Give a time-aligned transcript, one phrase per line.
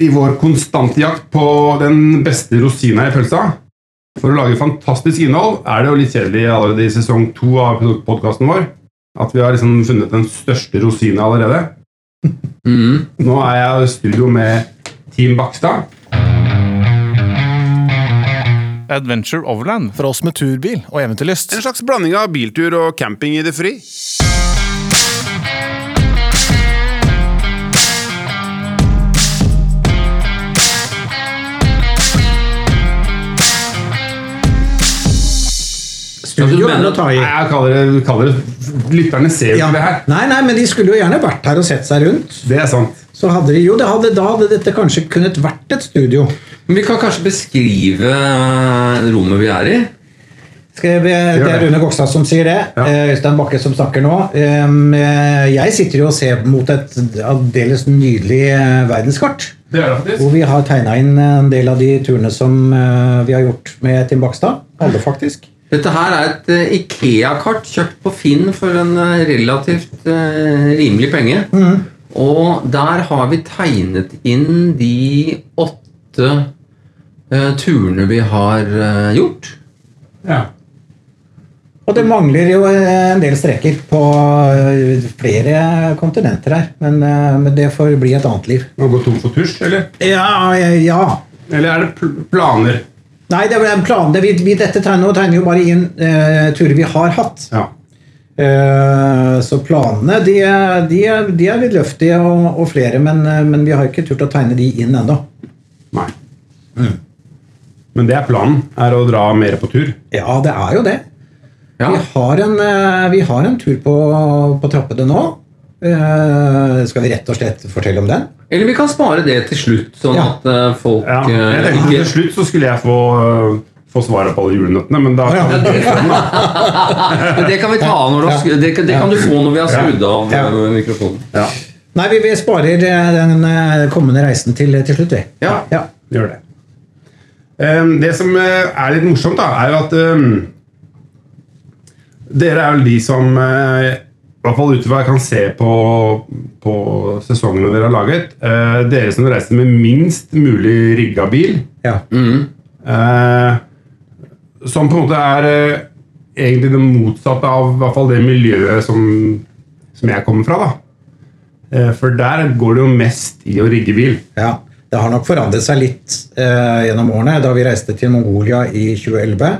[0.00, 1.46] i vår konstante jakt på
[1.80, 3.42] den beste rosina i pølsa.
[4.20, 7.84] For å lage fantastisk innhold er det jo litt kjedelig allerede i sesong to av
[8.06, 8.64] podkasten vår
[9.20, 11.60] at vi har liksom funnet den største rosina allerede.
[12.66, 13.06] Mm.
[13.20, 15.90] Nå er jeg i studio med Team Bakstad.
[18.90, 19.92] Adventure Overland.
[19.94, 21.54] For oss med turbil og eventyrlyst.
[21.54, 23.76] En slags blanding av biltur og camping i det fri.
[36.48, 37.18] Studio er det å ta i.
[37.20, 39.66] Nei, jeg kaller det, kaller det Lytterne ser jo Ja.
[39.68, 40.00] ikke det her.
[40.08, 42.40] Nei, nei, men de skulle jo gjerne vært her og sett seg rundt.
[42.48, 42.96] Det er sant.
[43.12, 46.26] Så hadde de, jo, det hadde, Da hadde dette kanskje kunnet vært et studio.
[46.66, 49.78] Men vi kan kanskje beskrive eh, rommet vi er i.
[50.80, 52.56] Skal det er Rune Gokstad som sier det.
[52.78, 52.84] Ja.
[52.86, 54.30] Eh, Øystein Bakke som snakker nå.
[54.32, 56.94] Eh, Jeg sitter jo og ser mot et
[57.26, 58.44] aldeles nydelig
[58.88, 59.50] verdenskart.
[59.70, 60.16] Det er det.
[60.18, 62.70] Hvor vi har tegna inn en del av de turene som
[63.26, 64.62] vi har gjort med Tim Bakstad.
[64.80, 65.44] Alle, faktisk.
[65.70, 71.10] Dette her er et eh, Ikea-kart kjøpt på Finn for en eh, relativt uh, rimelig
[71.12, 71.44] penge.
[72.18, 76.30] Og der har vi tegnet inn de åtte
[77.30, 78.64] turene vi har
[79.14, 79.52] gjort.
[80.26, 80.40] Ja.
[81.86, 84.00] Og det mangler jo en del streker på
[85.20, 85.62] flere
[86.00, 86.66] kontinenter her.
[86.82, 86.98] Men,
[87.44, 88.66] men det får bli et annet liv.
[88.82, 89.86] Må gå tom for tusj, eller?
[90.02, 90.50] Ja,
[90.82, 91.04] ja.
[91.46, 92.82] Eller er det pl planer?
[93.30, 94.10] Nei, det er en plan.
[94.14, 97.44] Det, vi, vi, dette tegner, tegner jo bare inn eh, turer vi har hatt.
[97.54, 97.68] Ja.
[98.40, 103.20] Eh, så planene de, er- de, er- de er litt løftige og, og flere, men,
[103.28, 105.18] eh, men vi har ikke turt å tegne de inn ennå.
[105.98, 106.08] Nei.
[107.94, 108.60] Men det er planen.
[108.78, 109.88] Er å dra mer på tur.
[110.14, 110.96] Ja, det er jo det.
[111.80, 111.90] Ja.
[111.94, 113.94] Vi, har en, eh, vi har en tur på,
[114.62, 115.22] på trappene nå.
[115.80, 118.26] Eh, skal vi rett og slett fortelle om den?
[118.52, 120.26] Eller vi kan spare det til slutt, sånn Ja.
[120.34, 121.22] at eh, folk Ja.
[121.24, 122.96] Jeg eh, tenkte ikke Til slutt så skulle jeg få,
[123.94, 125.46] få svaret på alle julenøttene, men da Ja.
[127.36, 128.28] Men det kan vi ta av når du
[128.60, 130.42] det, det kan du få når vi har skrudd av Ja.
[130.50, 131.18] mikrofonen.
[131.32, 131.46] Ja,
[131.96, 135.24] Nei, vi, vi sparer den kommende reisen til, til slutt, vi.
[135.42, 135.62] Ja.
[135.72, 135.80] Ja.
[136.12, 136.38] gjør det.
[137.80, 140.46] Um, Det som er litt morsomt, da, er jo at um,
[142.30, 143.32] Dere er vel de som
[144.40, 145.72] i hvert fall ut ifra hva jeg kan se på,
[146.64, 146.74] på
[147.26, 148.30] sesongene dere har laget.
[148.40, 151.58] eh, dere som reiser med minst mulig rigga bil.
[151.84, 151.98] Ja.
[152.80, 153.58] Eh,
[154.66, 155.78] som på en måte er eh,
[156.40, 159.04] egentlig det motsatte av hvert fall det miljøet som,
[159.96, 160.58] som jeg kommer fra.
[160.64, 160.70] da.
[161.76, 164.16] Eh, for der går det jo mest i å rigge bil.
[164.40, 164.56] Ja,
[164.90, 167.36] Det har nok forandret seg litt eh, gjennom årene.
[167.44, 169.52] Da vi reiste til Mongolia i 2011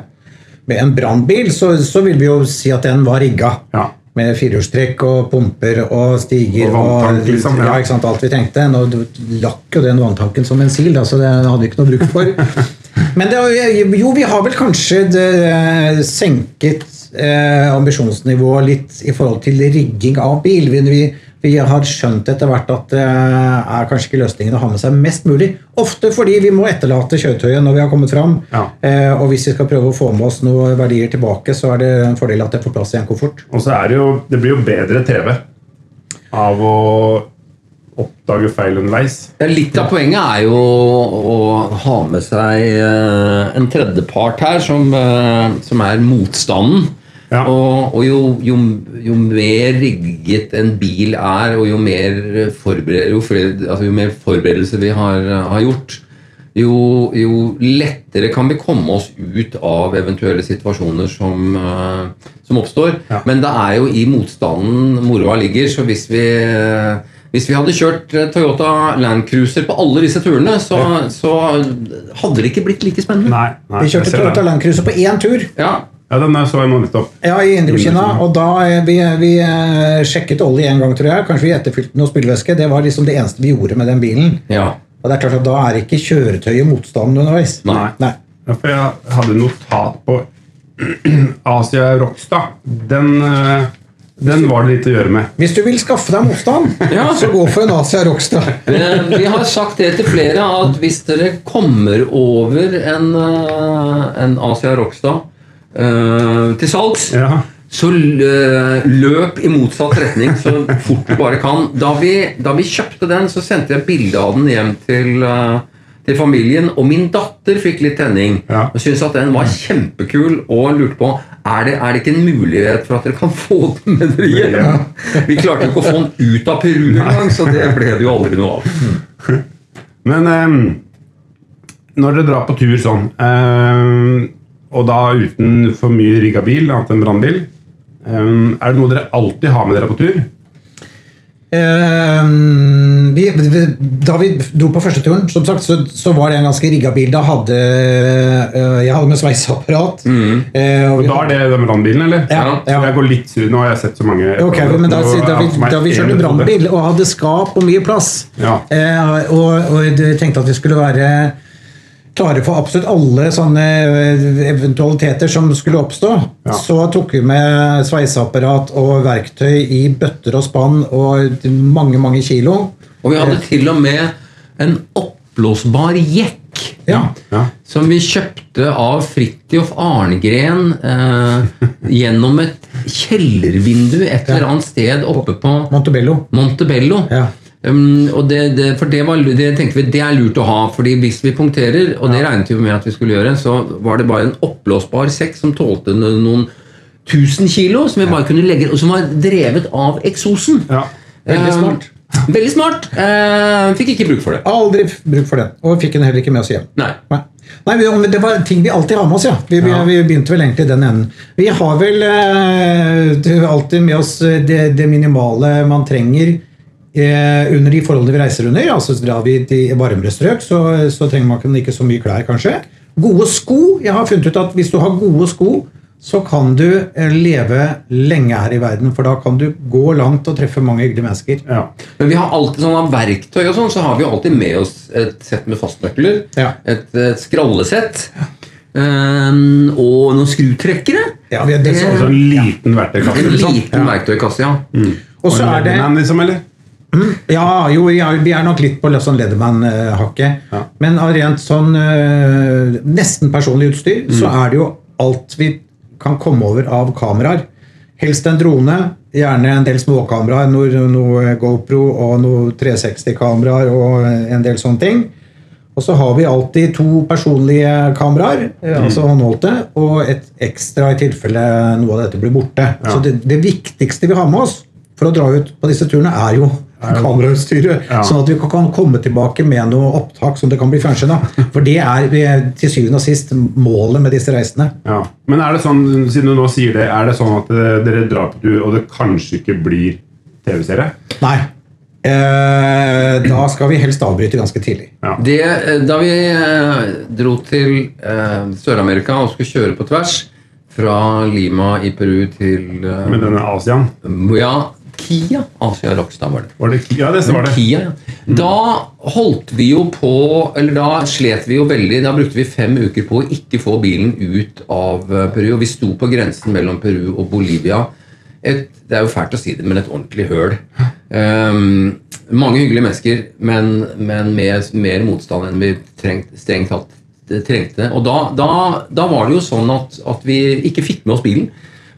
[0.71, 3.59] med en brannbil, så, så vil vi jo si at den var rigga.
[3.77, 3.91] Ja.
[4.19, 7.77] Med firehjulstrekk og pumper og stiger Og vanntank, liksom, ja.
[7.79, 7.99] ja.
[8.11, 8.67] alt vi trengte.
[8.73, 8.81] Nå
[9.43, 12.33] lakk jo den vanntanken som en sil, så det hadde vi ikke noe bruk for.
[13.19, 13.39] Men det,
[14.01, 15.29] jo, vi har vel kanskje det,
[16.07, 16.83] senket
[17.15, 20.71] eh, ambisjonsnivået litt i forhold til rigging av bil.
[20.75, 21.05] Vi,
[21.41, 24.97] vi, har skjønt etter hvert at det er kanskje ikke løsningen å ha med seg
[24.97, 25.55] mest mulig.
[25.81, 28.39] Ofte fordi vi må etterlate kjøretøyet når vi har kommet fram.
[28.53, 28.67] Ja.
[28.85, 31.83] Eh, og hvis vi skal prøve å få med oss noen verdier tilbake, så er
[31.85, 33.45] det en fordel at det får plass i en koffert.
[33.51, 35.33] Og så er det jo Det blir jo bedre TV
[36.31, 36.79] av å
[38.01, 39.17] oppdage feil underveis.
[39.51, 41.39] Litt av poenget er jo å
[41.85, 46.89] ha med seg eh, en tredjepart her som, eh, som er motstanden.
[47.31, 47.45] Ja.
[47.47, 48.57] Og, og jo, jo,
[49.07, 54.11] jo mer rigget en bil er, og jo mer, forbered, jo flere, altså jo mer
[54.25, 56.01] forberedelser vi har, har gjort,
[56.59, 56.75] jo,
[57.15, 62.97] jo lettere kan vi komme oss ut av eventuelle situasjoner som, uh, som oppstår.
[63.07, 63.23] Ja.
[63.31, 66.27] Men det er jo i motstanden moroa ligger, så hvis vi
[67.31, 70.81] hvis vi hadde kjørt Toyota Land Cruiser på alle disse turene, så,
[71.15, 73.31] så hadde det ikke blitt like spennende.
[73.31, 74.47] Nei, nei Vi kjørte Toyota det.
[74.49, 75.45] Land Cruiser på én tur.
[75.55, 75.77] Ja,
[76.11, 77.13] Ja, den der så jeg nå nettopp.
[77.23, 78.05] Ja, i Indokina.
[78.25, 81.27] Og da eh, vi, vi eh, sjekket olje en gang, tror jeg.
[81.29, 82.57] Kanskje vi etterfylte noe spylevæske.
[82.59, 84.39] Det var liksom det eneste vi gjorde med den bilen.
[84.51, 84.73] ja.
[85.01, 87.55] Og det er klart at Da er ikke kjøretøyet motstanden underveis.
[87.65, 87.87] Nei.
[88.03, 88.11] Nei.
[88.45, 90.19] Ja, for jeg hadde notat på
[91.57, 92.43] Asia Rockstad.
[92.65, 93.63] Den, øh,
[94.21, 95.31] den var det litt å gjøre med.
[95.41, 97.07] Hvis du vil skaffe deg motstand, Ja.
[97.17, 98.51] så gå for en Asia Rockstad.
[98.69, 104.37] Eh, Vi har sagt det til flere at hvis dere kommer over en, eh, en
[104.51, 105.23] Asia Rockstad
[105.75, 107.43] eh, til salgs, Ja.
[107.71, 111.69] så løp i motsatt retning så fort du bare kan.
[111.79, 115.61] Da vi, da vi kjøpte den, så sendte jeg bilde av den hjem til, eh,
[116.07, 118.43] til familien, og min datter fikk litt tenning.
[118.49, 118.71] Ja.
[118.75, 121.13] Og syntes at den var kjempekul, og lurte på
[121.47, 124.51] er det, er det ikke en mulighet for at dere kan få den med dere
[124.51, 124.83] hjem.
[125.29, 128.11] Vi klarte ikke å få den ut av Peru engang, så det ble det jo
[128.13, 129.41] aldri noe av.
[130.11, 130.59] Men um,
[132.01, 134.29] når dere drar på tur sånn, eh,
[134.71, 137.41] og da uten for mye rigga bil, annet enn brannbil,
[138.07, 140.21] eh, er det noe dere alltid har med dere på tur?
[141.53, 142.25] Eh,
[143.15, 143.67] vi, vi,
[144.07, 146.93] da vi dro på første turen, som sagt, så, så var det en ganske rigga
[146.95, 147.11] bil.
[147.11, 147.57] Da hadde
[148.55, 150.05] uh, jeg hadde med sveiseapparat.
[150.07, 152.23] eh, og Og da er det den brannbilen, eller?
[152.31, 152.79] Ja, ja.
[152.87, 153.49] jeg går litt sur.
[153.51, 156.21] Nå har jeg sett så mange okay, men da, da, er vi, da vi kjørte
[156.23, 158.61] brannbil og hadde skap og mye plass, Ja.
[158.71, 161.11] uh, og, og tenkte at vi skulle være
[162.17, 166.11] klare for absolutt alle sånne eh, eventualiteter som skulle oppstå,
[166.49, 166.53] Ja.
[166.57, 172.73] så tok vi med sveiseapparat og verktøy i bøtter og spann og mange, mange kilo.
[173.03, 174.11] Og vi hadde til og med
[174.61, 176.37] en oppblåsbar jekk.
[176.91, 177.05] Ja.
[177.31, 177.45] Ja.
[177.65, 185.37] Som vi kjøpte av Fridtjof Arngren eh, gjennom et kjellervindu et eller annet sted oppe
[185.41, 186.25] på Montebello.
[186.37, 187.05] Montebello.
[187.11, 187.29] Ja.
[187.61, 190.61] Um, og det, det, for det, var, det tenkte vi det er lurt å ha,
[190.73, 194.01] fordi hvis vi punkterer, og det regnet vi med at vi skulle gjøre, så var
[194.01, 196.47] det bare en oppblåsbar sekk som tålte noen
[197.11, 200.63] tusen kilo, som vi bare kunne legge, og som var drevet av eksosen.
[200.71, 200.87] Ja.
[201.29, 201.91] Veldig Um, smart.
[202.35, 202.89] Veldig smart.
[202.97, 204.41] Uh, fikk ikke bruk for det.
[204.49, 205.51] Aldri bruk for det.
[205.63, 206.65] og fikk den heller ikke med oss hjem.
[206.81, 206.91] Nei.
[207.13, 207.21] Nei.
[207.67, 207.77] Nei,
[208.09, 209.37] Det var ting vi alltid har med oss, ja.
[209.49, 209.85] Vi, vi, Ja.
[209.85, 211.13] vi begynte vel egentlig i den enden.
[211.37, 216.39] Vi har vel eh, alltid med oss det, det minimale man trenger
[216.95, 218.71] under de forholdene vi reiser under.
[218.75, 220.61] Altså Drar vi til varmere strøk, så,
[220.91, 222.57] så trenger man ikke så mye klær, kanskje.
[223.01, 223.79] Gode sko.
[223.85, 225.67] Jeg har funnet ut at hvis du har gode sko,
[226.01, 226.65] så kan du
[226.97, 227.61] eh, leve
[227.93, 228.91] lenge her i verden.
[228.97, 231.43] For da kan du gå langt og treffe mange hyggelige mennesker.
[231.47, 231.67] Ja.
[232.01, 234.75] Men vi har alltid sånn av verktøy og sånn, så har vi alltid med oss
[234.97, 236.23] et sett med fastnøkler.
[236.41, 236.55] Ja.
[236.65, 238.09] Et, et skrallesett.
[238.71, 241.03] Um, og noen skrutrekkere.
[241.33, 243.19] Ja, vi- det- er så en liten verktøykasse.
[243.19, 243.55] En Liksom.
[243.55, 244.57] liten verktøykasse, ja.
[245.23, 246.41] Og så er det Leatherman, liksom, eller?
[247.31, 250.51] Ja, jo, vi er, vi er nok litt på sånn Lederman-hakket.
[250.51, 250.63] Ja.
[250.83, 254.71] Men av rent sånn øh, nesten personlig utstyr, så er det jo
[255.01, 255.53] alt vi
[256.01, 257.45] kan komme over av kameraer.
[258.01, 258.77] Helst en drone,
[259.15, 265.03] gjerne en del småkameraer, noe, noe GoPro og noe 360-kameraer og en del sånne ting.
[265.79, 270.99] Og så har vi alltid to personlige kameraer, eh, altså håndholdte, og et ekstra i
[271.01, 271.45] tilfelle
[271.81, 272.67] noe av dette blir borte.
[272.83, 274.59] Så det, det viktigste vi har med oss
[274.99, 276.51] for å dra ut på disse turene, er jo
[276.81, 277.87] kamerautstyret.
[277.91, 278.01] Ja.
[278.07, 281.27] Sånn at vi kan komme tilbake med noe opptak som det kan bli fjernsyn av.
[281.55, 284.71] For det er til syvende og sist målet med disse reisene.
[284.89, 285.03] Ja.
[285.31, 288.09] Men er det sånn, siden du nå sier det, er det sånn at eh, dere
[288.11, 290.01] drar på tur, og det kanskje ikke blir
[290.49, 290.93] TV-serie?
[291.21, 291.39] Nei.
[292.01, 294.89] Eh, da skal vi helst avbryte ganske tidlig.
[295.05, 295.19] Ja.
[295.21, 300.23] Det, eh, da vi eh, dro til eh, Sør-Amerika og skulle kjøre på tvers
[300.71, 303.89] fra Lima i Peru til eh, Med denne Asian?
[304.39, 305.43] Ja, Kia.
[305.67, 306.55] Asia Rockstad var det.
[306.61, 307.55] Var det, ja, det var det.
[307.57, 308.35] Kia, ja.
[308.39, 308.57] Da
[309.15, 310.13] holdt vi jo på
[310.59, 312.03] Eller da slet vi jo veldig.
[312.05, 315.55] Da brukte vi fem uker på å ikke få bilen ut av eh, Peru.
[315.57, 317.85] Og vi sto på grensen mellom Peru og Bolivia.
[318.41, 320.55] Et, det er jo fælt å si det, men et ordentlig høl.
[321.13, 321.99] Um,
[322.31, 326.97] mange hyggelige mennesker, men, men med mer motstand enn vi trengt, strengt tatt
[327.47, 327.91] trengte.
[327.95, 328.47] Og da, da,
[328.91, 331.51] da var det jo sånn at, at vi ikke fikk med oss bilen.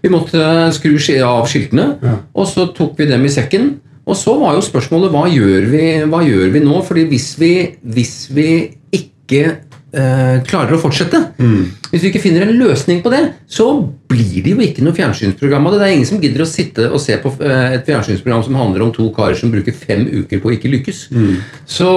[0.02, 0.42] Vi måtte
[0.74, 1.96] skru av skiltene,
[2.34, 3.74] og så tok vi dem i sekken.
[4.02, 6.80] Og så var jo spørsmålet hva gjør vi, hva gjør vi nå?
[6.82, 7.52] Fordi hvis vi,
[7.86, 8.48] hvis vi
[8.90, 9.44] ikke
[9.94, 11.20] eh, klarer å fortsette,
[11.92, 13.68] hvis vi ikke finner en løsning på det, så
[14.10, 15.78] blir det jo ikke noe fjernsynsprogram av det.
[15.78, 18.88] Det er ingen som gidder å sitte og se på eh, et fjernsynsprogram som handler
[18.88, 21.04] om to karer som bruker fem uker på å ikke lykkes.
[21.68, 21.88] Så,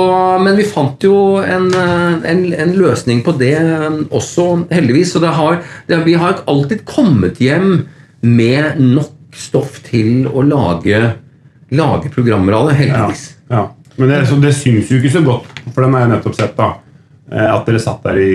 [0.46, 5.16] men vi fant jo en, eh, en, en løsning på det eh, også, heldigvis.
[5.16, 7.88] Så det har, det, vi har alltid kommet hjem
[8.26, 11.00] med nok stoff til å lage,
[11.76, 13.26] lage programmer av det, heldigvis.
[13.52, 13.66] Ja.
[13.96, 16.56] Men det, så det syns jo ikke så godt, for den har jeg nettopp sett,
[16.58, 16.74] da.
[17.32, 18.34] eh, At dere satt der i,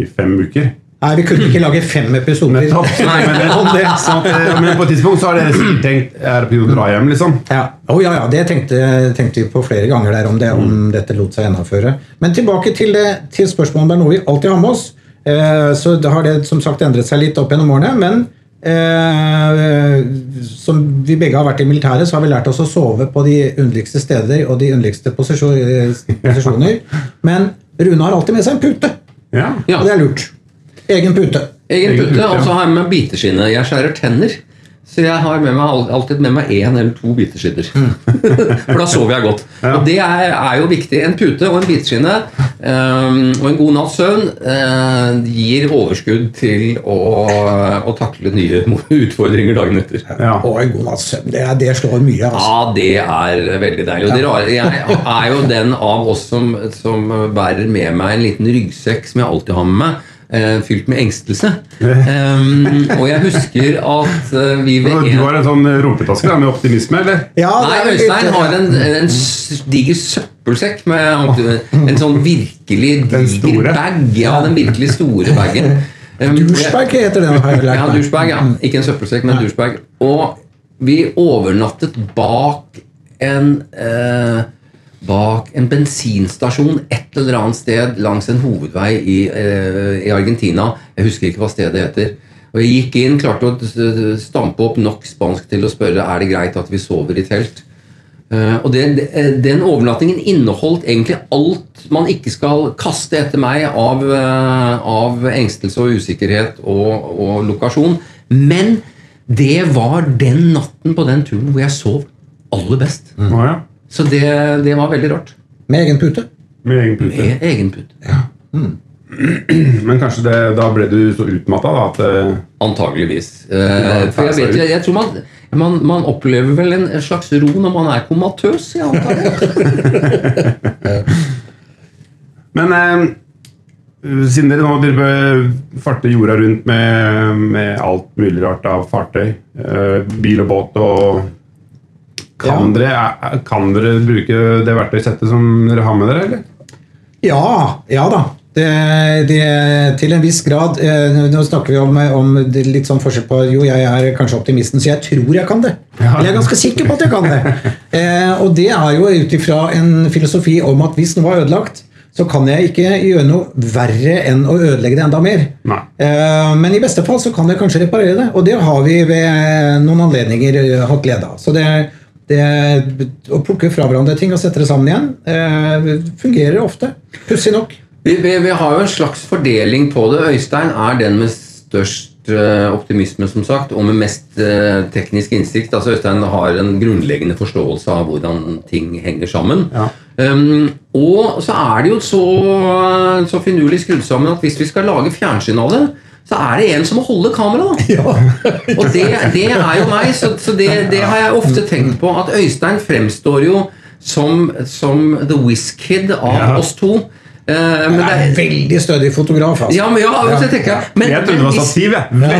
[0.00, 0.70] i fem uker.
[1.00, 2.88] Nei, vi kunne ikke lage fem episoder Nettopp.
[3.08, 3.38] Nei, men
[3.72, 3.84] det.
[4.02, 6.68] Så at, eh, men på et tidspunkt så har dere tenkt Er det på å
[6.74, 7.38] dra hjem, liksom?
[7.48, 7.62] Ja.
[7.88, 8.80] Oh, ja, ja, det tenkte,
[9.16, 11.94] tenkte vi på flere ganger der om, det, om dette lot seg gjennomføre.
[12.20, 14.84] Men tilbake til, det, til spørsmålet om det er noe vi alltid har med oss.
[15.24, 17.94] Eh, så det har det som sagt endret seg litt opp gjennom årene.
[17.96, 18.26] Men
[18.62, 20.00] eh,
[20.46, 23.24] som vi begge har vært i militæret, så har vi lært oss å sove på
[23.26, 26.80] de underligste steder og de underligste eh, posisjoner.
[27.26, 27.50] Men
[27.80, 28.92] Rune har alltid med seg en pute,
[29.32, 29.48] Ja.
[29.70, 29.78] Ja.
[29.80, 30.26] og det er lurt.
[30.90, 31.44] Egen pute.
[31.70, 33.46] Egen pute, og så har jeg med biteskinne.
[33.52, 34.32] Jeg skjærer tenner.
[34.90, 37.68] Så jeg har med meg, alltid med meg én eller to biteskinner.
[38.66, 39.44] For da sover jeg godt.
[39.60, 39.74] Ja.
[39.76, 41.04] Og det er, er jo viktig.
[41.06, 42.16] En pute og en biteskinne
[42.60, 46.96] Um, og en god natts søvn uh, gir overskudd til å,
[47.88, 48.60] å takle nye
[49.00, 50.04] utfordringer dagen etter.
[50.20, 50.34] Ja.
[50.44, 51.30] Og en god natts søvn.
[51.32, 52.42] Det, det slår mye, altså.
[52.44, 54.10] Ja, det er veldig deilig.
[54.10, 58.26] Og det rare, jeg er jo den av oss som, som bærer med meg en
[58.26, 60.09] liten ryggsekk som jeg alltid har med meg.
[60.32, 61.52] Eh, Fylt med engstelse.
[61.80, 62.66] Um,
[62.98, 67.22] og jeg husker at eh, vi ved Du har en sånn rumpetaske med optimisme, eller?
[67.40, 69.08] Ja, det Nei, er Øystein har en, en
[69.72, 71.40] diger søppelsekk med
[71.80, 74.02] en sånn virkelig diger bag.
[74.18, 75.72] Ja, den virkelig store bagen.
[76.20, 77.38] Um, Douchebag heter den.
[77.40, 78.28] Her, jeg Ja, douchebag.
[78.28, 78.40] ja.
[78.60, 79.78] Ikke en søppelsekk, men douchebag.
[80.04, 80.34] Og
[80.84, 82.76] vi overnattet bak
[83.24, 84.42] en eh,
[85.06, 90.74] Bak en bensinstasjon et eller annet sted langs en hovedvei i, eh, i Argentina.
[90.96, 92.12] Jeg husker ikke hva stedet heter.
[92.52, 96.30] Og Jeg gikk inn, klarte å stampe opp nok spansk til å spørre er det
[96.32, 97.62] greit at vi sover i telt.
[98.30, 98.82] Uh, og det,
[99.42, 105.80] Den overnattingen inneholdt egentlig alt man ikke skal kaste etter meg av, uh, av engstelse
[105.82, 107.98] og usikkerhet og, og lokasjon.
[108.30, 108.82] Men
[109.26, 112.06] det var den natten på den turen hvor jeg sov
[112.54, 113.14] aller best.
[113.18, 113.56] Å ja.
[113.90, 114.22] Så det,
[114.64, 115.34] det var veldig rart.
[115.70, 116.28] Med egen pute.
[116.62, 117.16] Med egen pute.
[117.16, 117.94] Med egen pute.
[119.86, 123.30] Men kanskje det, da ble du så utmatta da, at eh, Antageligvis.
[123.50, 125.16] Eh, for jeg vet jeg, jeg tror man,
[125.58, 128.68] man, man opplever vel en slags ro når man er komatøs.
[128.76, 129.14] Jeg antar.
[132.58, 133.04] Men eh,
[134.30, 135.10] siden dere nå dere
[135.82, 141.20] farter jorda rundt med, med alt mulig rart av fartøy, eh, bil og båt og
[142.42, 146.44] kan, dere, er- kan dere bruke det verktøysettet som dere har med dere, eller?
[147.24, 148.22] Ja, ja da.
[148.50, 148.64] Det,
[149.28, 149.42] det,
[150.00, 150.80] til en viss grad.
[150.82, 154.40] Eh, nå snakker vi om, om det litt sånn forskjell på Jo, jeg er kanskje
[154.40, 155.76] optimisten, så jeg tror jeg kan det.
[156.00, 157.40] Eller jeg er ganske sikker på at jeg kan det.
[157.90, 161.80] Eh, og det er jo ut ifra en filosofi om at hvis noe er ødelagt,
[162.14, 165.42] så kan jeg ikke gjøre noe verre enn å ødelegge det enda mer.
[165.98, 169.00] Eh, Men i beste fall så kan jeg kanskje reparere det, og det har vi
[169.10, 171.38] ved noen anledninger eh, hatt glede av.
[171.42, 171.66] Så det,
[172.30, 176.94] det å plukke fra hverandre ting og sette det sammen igjen, eh, fungerer ofte.
[177.26, 177.74] Pussig nok.
[178.06, 180.22] Vi, vi, vi har jo en slags fordeling på det.
[180.30, 185.74] Øystein er den med størst eh, optimisme, som sagt, og med mest eh, teknisk innsikt.
[185.76, 189.66] Altså Øystein har en grunnleggende forståelse av hvordan ting henger sammen.
[189.74, 189.90] Ja.
[190.20, 192.24] Um, og så er det jo så,
[193.30, 195.84] så finurlig skrudd sammen at hvis vi skal lage fjernsyn av det,
[196.30, 197.80] så er det en som må holde kameraet.
[197.90, 198.12] da.
[198.78, 202.12] Og det, det er jo meg, så, så det, det har jeg ofte tenkt på.
[202.22, 203.64] At Øystein fremstår jo
[203.98, 206.52] som, som the whiz-kid av Ja.
[206.58, 207.00] oss to.
[207.50, 209.62] Uh, men Jeg er en veldig stødig fotograf.
[209.62, 209.76] Altså.
[209.76, 212.04] ja, men ja, så tenker jeg men, Jeg trodde det var stativ, jeg.
[212.12, 212.30] Men,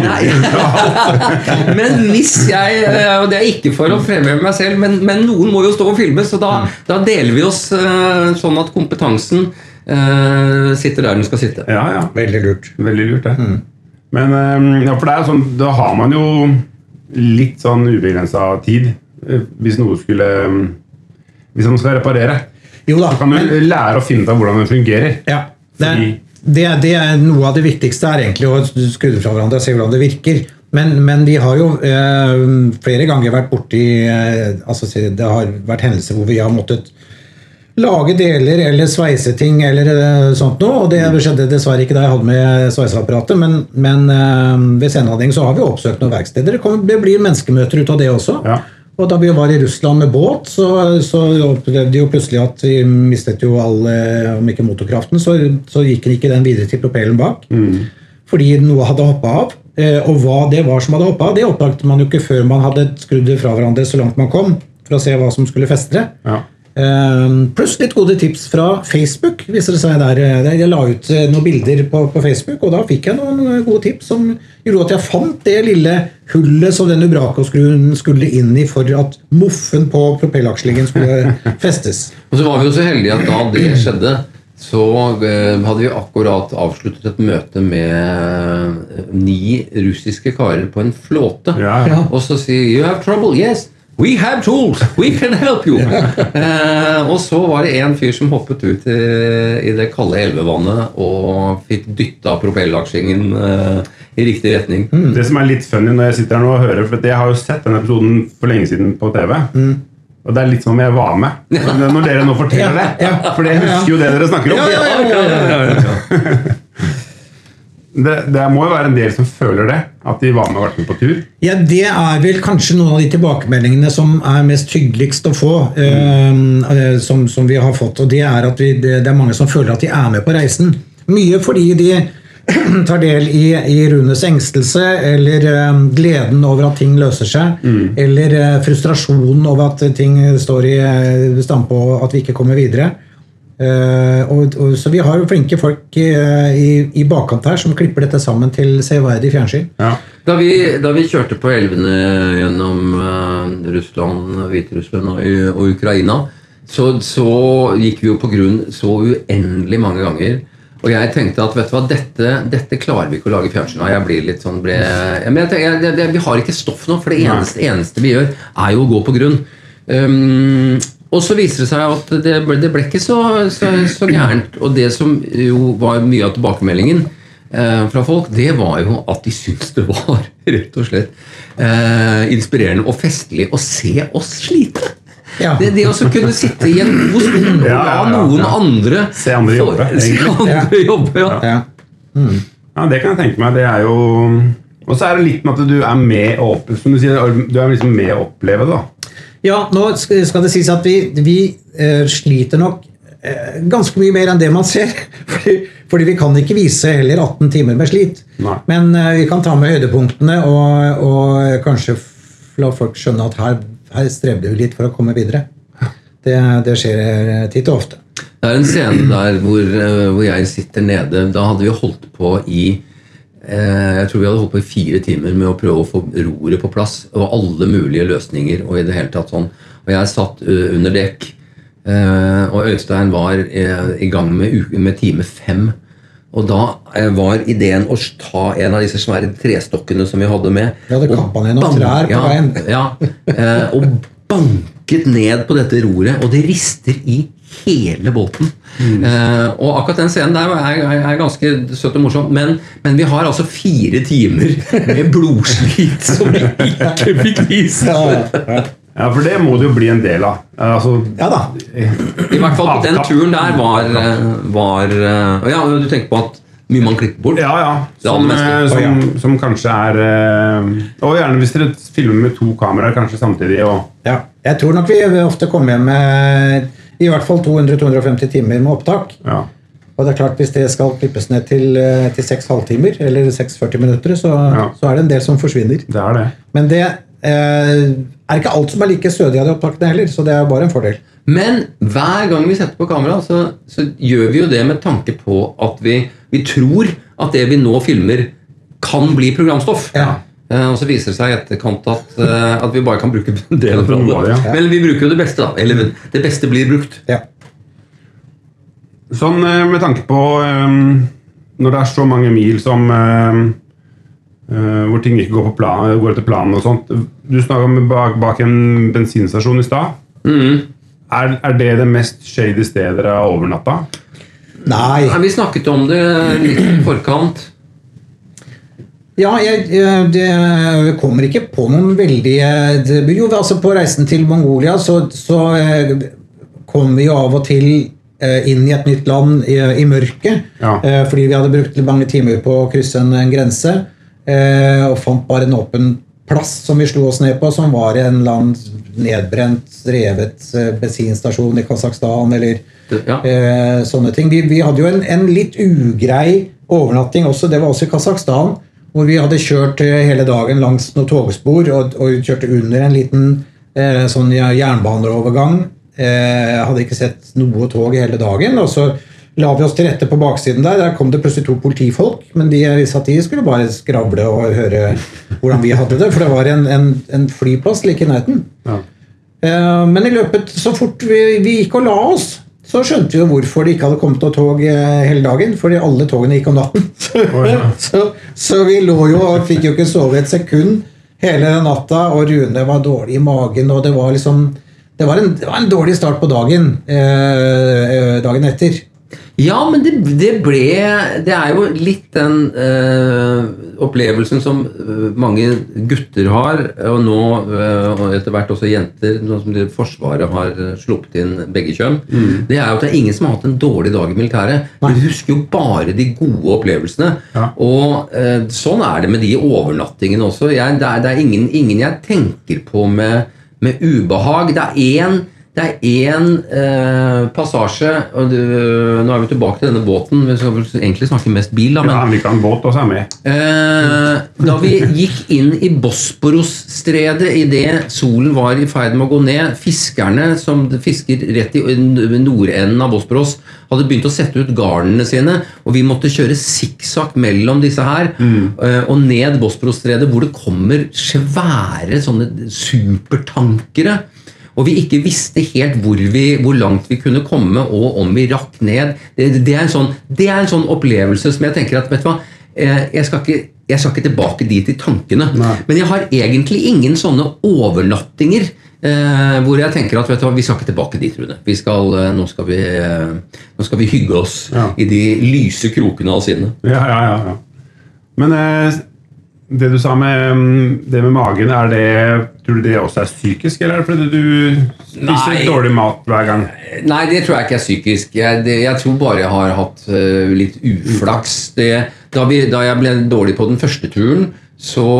[1.80, 5.24] men hvis jeg eh, Og det er ikke for å fremheve meg selv, men, men
[5.26, 6.52] noen må jo stå og filme, så da,
[6.86, 11.66] da deler vi oss uh, sånn at kompetansen uh, sitter der den skal sitte.
[11.66, 12.06] Ja, ja.
[12.14, 12.70] Veldig lurt.
[12.78, 13.50] Veldig lurt, det.
[14.16, 16.24] Men eh, ja, for det er sånn, da har man jo
[17.14, 18.88] litt sånn ubegrensa tid
[19.26, 20.58] eh, hvis noe skulle eh,
[21.54, 22.36] Hvis man skal reparere.
[22.86, 25.16] Jo da, Så kan du men- lære å finne ut av hvordan den fungerer.
[25.26, 25.40] Ja,
[25.80, 25.90] det,
[26.42, 29.74] det, det er noe av det viktigste er egentlig å skru fra hverandre og se
[29.74, 30.40] hvordan det virker.
[30.70, 32.44] Men, men vi har jo eh,
[32.84, 36.92] flere ganger vært borti eh, altså, Det har vært hendelser hvor vi har måttet
[37.78, 40.84] lage deler eller sveise ting eller eh, sånt noe.
[40.84, 45.34] Og det skjedde dessverre ikke da jeg hadde med sveiseapparatet, men, men eh, ved senhandling
[45.36, 46.56] så har vi oppsøkt noen verksteder.
[46.56, 48.40] Det, kommer, det blir menneskemøter ut av det også.
[48.46, 48.60] Ja.
[49.00, 50.66] Og da vi var i Russland med båt, så,
[51.04, 55.38] så opplevde de jo plutselig at vi mistet jo all eh, Om ikke motorkraften, så,
[55.70, 57.46] så gikk den ikke den videre til propellen bak.
[58.30, 59.56] Fordi noe hadde hoppa av.
[59.80, 62.60] Og hva det var som hadde hoppa av, det oppdaget man jo ikke før man
[62.66, 65.70] hadde skrudd det fra hverandre så langt man kom, for å se hva som skulle
[65.70, 66.04] feste det.
[66.28, 66.42] Ja.
[66.76, 69.42] Eh, Pluss litt gode tips fra Facebook.
[69.50, 70.20] viser det seg der.
[70.22, 73.40] Eh, Jeg la ut eh, noen bilder på, på Facebook, og da fikk jeg noen
[73.46, 74.28] eh, gode tips som
[74.64, 75.94] gjorde at jeg fant det lille
[76.32, 81.34] hullet som den Ubraco-skruen skulle inn i for at moffen på propellakslingen skulle
[81.64, 82.10] festes.
[82.30, 84.14] Og så var vi jo så heldige at da det skjedde,
[84.60, 84.82] så
[85.16, 91.54] hadde vi akkurat avsluttet et møte med ni russiske karer på en flåte.
[91.58, 92.02] Ja, ja.
[92.12, 93.32] Og så sier You have trouble?
[93.40, 93.69] Yes.
[94.00, 94.80] We have tools!
[94.96, 95.78] We can help you!
[96.42, 98.98] eh, og så var det en fyr som hoppet ut i,
[99.68, 103.80] i det kalde elvevannet og fikk dytta propellaksjingen eh,
[104.16, 104.88] i riktig retning.
[105.14, 107.28] Det som er litt funny når jeg sitter her nå og hører, for jeg har
[107.28, 109.36] jo sett denne episoden for lenge siden på TV.
[110.20, 111.30] Og det er litt som om jeg var med
[111.80, 112.88] når dere nå forteller det.
[113.36, 114.60] For jeg husker jo det dere snakker om.
[117.90, 120.66] det, det må jo være en del som føler det, at de var med og
[120.68, 121.16] vært med på tur.
[121.42, 125.54] Ja, Det er vel kanskje noen av de tilbakemeldingene som er mest hyggeligst å få.
[125.74, 126.62] Mm.
[126.70, 128.04] Uh, som, som vi har fått.
[128.04, 130.22] Og det er at vi, det, det er mange som føler at de er med
[130.26, 130.70] på reisen.
[131.10, 131.90] Mye fordi de
[132.88, 137.68] tar del i, i Runes engstelse, eller uh, gleden over at ting løser seg.
[137.98, 140.80] Eller uh, frustrasjonen over at ting står i
[141.42, 142.92] stampe og at vi ikke kommer videre.
[143.60, 146.06] Eh, og, og, så vi har jo flinke folk i,
[146.56, 149.66] i, i bakkant her som klipper dette sammen til severdig fjernsyn.
[149.80, 149.94] Ja.
[150.24, 151.96] Da vi, da vi kjørte på elvene
[152.38, 156.22] gjennom eh, Russland, Hviterussland og, og Ukraina,
[156.70, 157.32] så, så
[157.80, 160.38] gikk vi jo på grunn så uendelig mange ganger.
[160.80, 163.82] Og jeg tenkte at vet du hva, dette, dette klarer vi ikke å lage fjernsyn
[163.82, 163.90] av.
[163.92, 164.78] Jeg blir litt sånn ble,
[165.26, 168.00] men jeg, tenker, jeg, det, det, Vi har ikke stoff nå, for det eneste, eneste
[168.00, 169.36] vi gjør, er jo å gå på grunn.
[169.90, 173.16] Um, og så viser det seg at det ble, det ble ikke så,
[173.50, 174.60] så, så gærent.
[174.62, 177.00] Og det som jo var mye av tilbakemeldingen
[177.50, 180.20] eh, fra folk, det var jo at de syntes det var
[180.54, 181.10] rett og slett
[181.58, 184.94] eh, inspirerende og festlig å se oss slite.
[185.40, 185.56] Ja.
[185.58, 188.40] Det, det å kunne sitte i en god stund og Ja, la ja, ja, noen
[188.42, 188.48] ja.
[188.60, 190.32] andre Se andre jobbe, egentlig.
[190.58, 191.28] andre jobbe, ja.
[191.46, 191.58] Ja.
[192.74, 193.54] Ja, det kan jeg tenke meg.
[193.54, 193.94] Det er jo
[194.88, 197.18] Og så er det litt med at du er med å opp, som du sier,
[197.46, 198.78] du er liksom med å oppleve det.
[198.78, 198.99] da.
[199.46, 201.36] Ja, nå skal det sies at vi, vi
[201.80, 204.92] uh, sliter nok uh, ganske mye mer enn det man ser.
[205.30, 208.20] Fordi, fordi vi kan ikke vise heller 18 timer med slit.
[208.38, 208.58] Nei.
[208.70, 211.96] Men uh, vi kan ta med høydepunktene og, og kanskje
[212.62, 213.56] la folk skjønne at her,
[213.96, 215.48] her strevde vi litt for å komme videre.
[216.20, 217.98] Det, det skjer titt og ofte.
[218.20, 219.64] Det er en scene der hvor,
[220.12, 221.24] hvor jeg sitter nede.
[221.32, 222.64] Da hadde vi holdt på i
[223.40, 226.60] Jeg tror vi hadde holdt på i fire timer med å prøve å få roret
[226.60, 227.06] på plass.
[227.16, 228.66] Og alle mulige løsninger.
[228.68, 229.46] Og i det hele tatt sånn.
[229.86, 231.30] Og jeg satt under dekk.
[231.88, 235.70] eh, og Øystein var eh, i gang med, med time fem.
[236.36, 236.60] Og da
[236.94, 240.76] eh, var ideen å ta en av disse svære trestokkene som vi hadde med.
[240.86, 242.52] Vi hadde kappa ned noen trær på veien.
[242.70, 242.84] Ja,
[243.32, 243.88] ja, og
[244.30, 247.24] banket ned på dette roret, og det rister i
[247.66, 248.50] hele båten.
[248.80, 252.96] Eh, og akkurat den scenen der er, er, er ganske søt og morsom, men, men
[252.96, 254.54] vi har altså fire timer
[254.88, 257.90] med blodslit som vi ikke fikk vise.
[259.00, 260.40] Ja, For det må det jo bli en del av.
[260.60, 261.42] Altså, Ja da.
[261.78, 266.40] I hvert fall den turen der var, eh, var eh, Ja, du tenker på at
[266.70, 267.38] mye man klipper bort?
[267.42, 267.70] ja, ja.
[268.02, 269.96] Som, eh, som, som kanskje er
[271.02, 273.62] Og gjerne hvis dere filmer med to kameraer kanskje samtidig.
[273.66, 274.20] og Ja.
[274.44, 276.68] Jeg tror nok vi ofte kommer hjem med
[277.00, 279.16] i hvert fall 200-250 timer med opptak.
[279.26, 279.46] ja.
[280.00, 283.26] Og det er klart Hvis det skal klippes ned til, eh, til 6 halvtimer, eller
[283.30, 284.70] 6-40 minutter, så, Ja.
[284.72, 285.76] så er det en del som forsvinner.
[285.86, 286.26] Det er det.
[286.54, 286.80] Men det
[287.22, 287.92] eh,
[288.30, 290.62] er ikke alt som er like stødig av de opptakene heller, så det er bare
[290.64, 290.96] en fordel.
[291.26, 295.18] Men hver gang vi setter på kamera, så, så gjør vi jo det med tanke
[295.20, 296.88] på at vi, vi tror
[297.20, 298.30] at det vi nå filmer,
[298.80, 299.90] kan bli programstoff.
[299.94, 300.14] Ja.
[300.50, 303.30] Eh, og så viser det seg i etterkant at, eh, at vi bare kan bruke
[303.36, 303.90] en del av
[304.26, 304.38] det.
[304.50, 305.54] Men vi bruker jo det beste, da.
[305.60, 306.98] Eller det beste blir brukt.
[307.10, 307.22] Ja.
[309.14, 310.18] Sånn eh, med tanke på
[311.60, 313.38] Når det er så mange mil som eh,
[314.54, 316.90] eh, Hvor ting ikke går, på plan, går etter planen og sånt.
[316.90, 319.96] Du snakka om bak, bak en bensinstasjon i stad.
[321.10, 323.80] Er, er det det mest shady stedet dere har overnatta?
[324.70, 325.06] Nei.
[325.08, 326.02] Nei, Vi snakket om det
[326.42, 327.48] litt i forkant.
[329.20, 334.22] Ja, jeg, jeg, det kommer ikke på noen veldig eh, Jo, altså på reisen til
[334.28, 335.94] Mongolia så, så eh,
[336.70, 337.66] kom vi jo av og til
[338.22, 340.46] eh, inn i et nytt land i, i mørket.
[340.62, 340.76] Ja.
[340.86, 343.74] eh, fordi vi hadde brukt mange timer på å krysse en, en grense.
[344.30, 345.90] eh, og fant bare en åpen
[346.30, 350.68] plass som vi slo oss ned på, som var en eller annen nedbrent, revet eh,
[350.78, 352.60] bensinstasjon i Kasakhstan eller
[353.06, 353.20] Ja.
[353.26, 354.30] eh, sånne ting.
[354.30, 358.56] Vi, vi hadde jo en, en litt ugrei overnatting også, det var også i Kasakhstan,
[358.92, 362.96] hvor vi hadde kjørt eh, hele dagen langs noen togspor og, og kjørte under en
[362.96, 363.28] liten
[363.78, 365.62] eh, sånn jernbaneovergang.
[366.00, 368.58] Eh, hadde ikke sett noe tog hele dagen.
[368.58, 368.90] og så
[369.40, 370.78] la vi oss til rette på baksiden der.
[370.80, 374.54] Der kom det plutselig to politifolk, men de vi satt i, skulle bare skravle og
[374.56, 374.94] høre
[375.40, 378.44] hvordan vi hadde det, for det var en, en, en flyplass like i nærheten.
[378.66, 378.80] Ja.
[379.46, 382.30] Eh, Men i løpet, så fort vi, vi gikk og la oss,
[382.70, 385.56] så skjønte vi jo hvorfor det ikke hadde kommet noe tog eh, hele dagen.
[385.58, 386.86] Fordi alle togene gikk om natten.
[387.50, 387.64] ja.
[387.82, 388.04] så,
[388.38, 390.84] så vi lå jo og fikk jo ikke sove et sekund
[391.20, 394.50] hele den natta, og Rune var dårlig i magen, og det var liksom
[395.00, 398.74] Det var en, det var en dårlig start på dagen eh, eh, dagen etter.
[399.40, 400.60] Ja, men det, det ble
[401.24, 403.46] Det er jo litt den eh,
[403.80, 405.46] opplevelsen som eh, mange
[405.88, 411.32] gutter har, og nå og etter hvert også jenter, nå som Forsvaret har sluppet inn
[411.54, 412.00] begge kjønn.
[412.48, 414.70] Det er jo at det er ingen som har hatt en dårlig dag i militæret.
[414.82, 417.10] Du husker jo bare de gode opplevelsene.
[417.34, 417.50] Ja.
[417.62, 420.50] Og eh, sånn er det med de overnattingene også.
[420.54, 423.30] Jeg, det er, det er ingen, ingen jeg tenker på med,
[423.64, 424.54] med ubehag.
[424.56, 425.20] Det er én
[425.60, 428.38] det er én eh, passasje og du,
[429.04, 430.24] Nå er vi tilbake til denne båten.
[430.28, 431.84] Vi skal egentlig snakke mest bil, da.
[431.84, 433.14] Men Ja, vi kan båt også med.
[433.28, 439.20] Eh, da vi gikk inn i Bosporos-stredet idet solen var i ferd med å gå
[439.26, 443.38] ned Fiskerne som fisker rett i nordenden av Bosporos,
[443.70, 448.12] hadde begynt å sette ut garnene sine, og vi måtte kjøre sikksakk mellom disse her
[448.18, 454.00] eh, og ned Bosporos-stredet, hvor det kommer svære sånne supertankere.
[454.58, 458.26] Og vi ikke visste helt hvor, vi, hvor langt vi kunne komme, og om vi
[458.30, 458.96] rakk ned.
[459.16, 462.02] Det, det, er en sånn, det er en sånn opplevelse som jeg tenker at vet
[462.04, 462.18] du hva,
[462.54, 463.38] eh, jeg skal ikke,
[463.70, 465.30] jeg skal ikke tilbake dit i tankene.
[465.38, 465.54] Nei.
[465.68, 470.34] Men jeg har egentlig ingen sånne overnattinger eh, hvor jeg tenker at vet du hva,
[470.36, 471.38] vi skal ikke tilbake dit, Rune.
[471.46, 474.70] Vi skal, eh, nå, skal vi, eh, nå skal vi hygge oss Ja.
[474.76, 476.58] i de lyse krokene av sinnet.
[476.66, 477.36] Ja, ja, ja, ja.
[478.20, 478.80] Men eh,
[479.50, 481.86] det du sa med mm, det med magen, er det,
[482.50, 484.22] tror du det også er psykisk, eller er det fordi du
[484.90, 485.46] spiser Nei.
[485.46, 486.44] dårlig mat hver gang?
[486.90, 488.16] Nei, det tror jeg ikke er psykisk.
[488.18, 491.36] Jeg, det, jeg tror bare jeg har hatt uh, litt uflaks.
[491.56, 491.70] Det,
[492.14, 494.90] da, vi, da jeg ble dårlig på den første turen, så,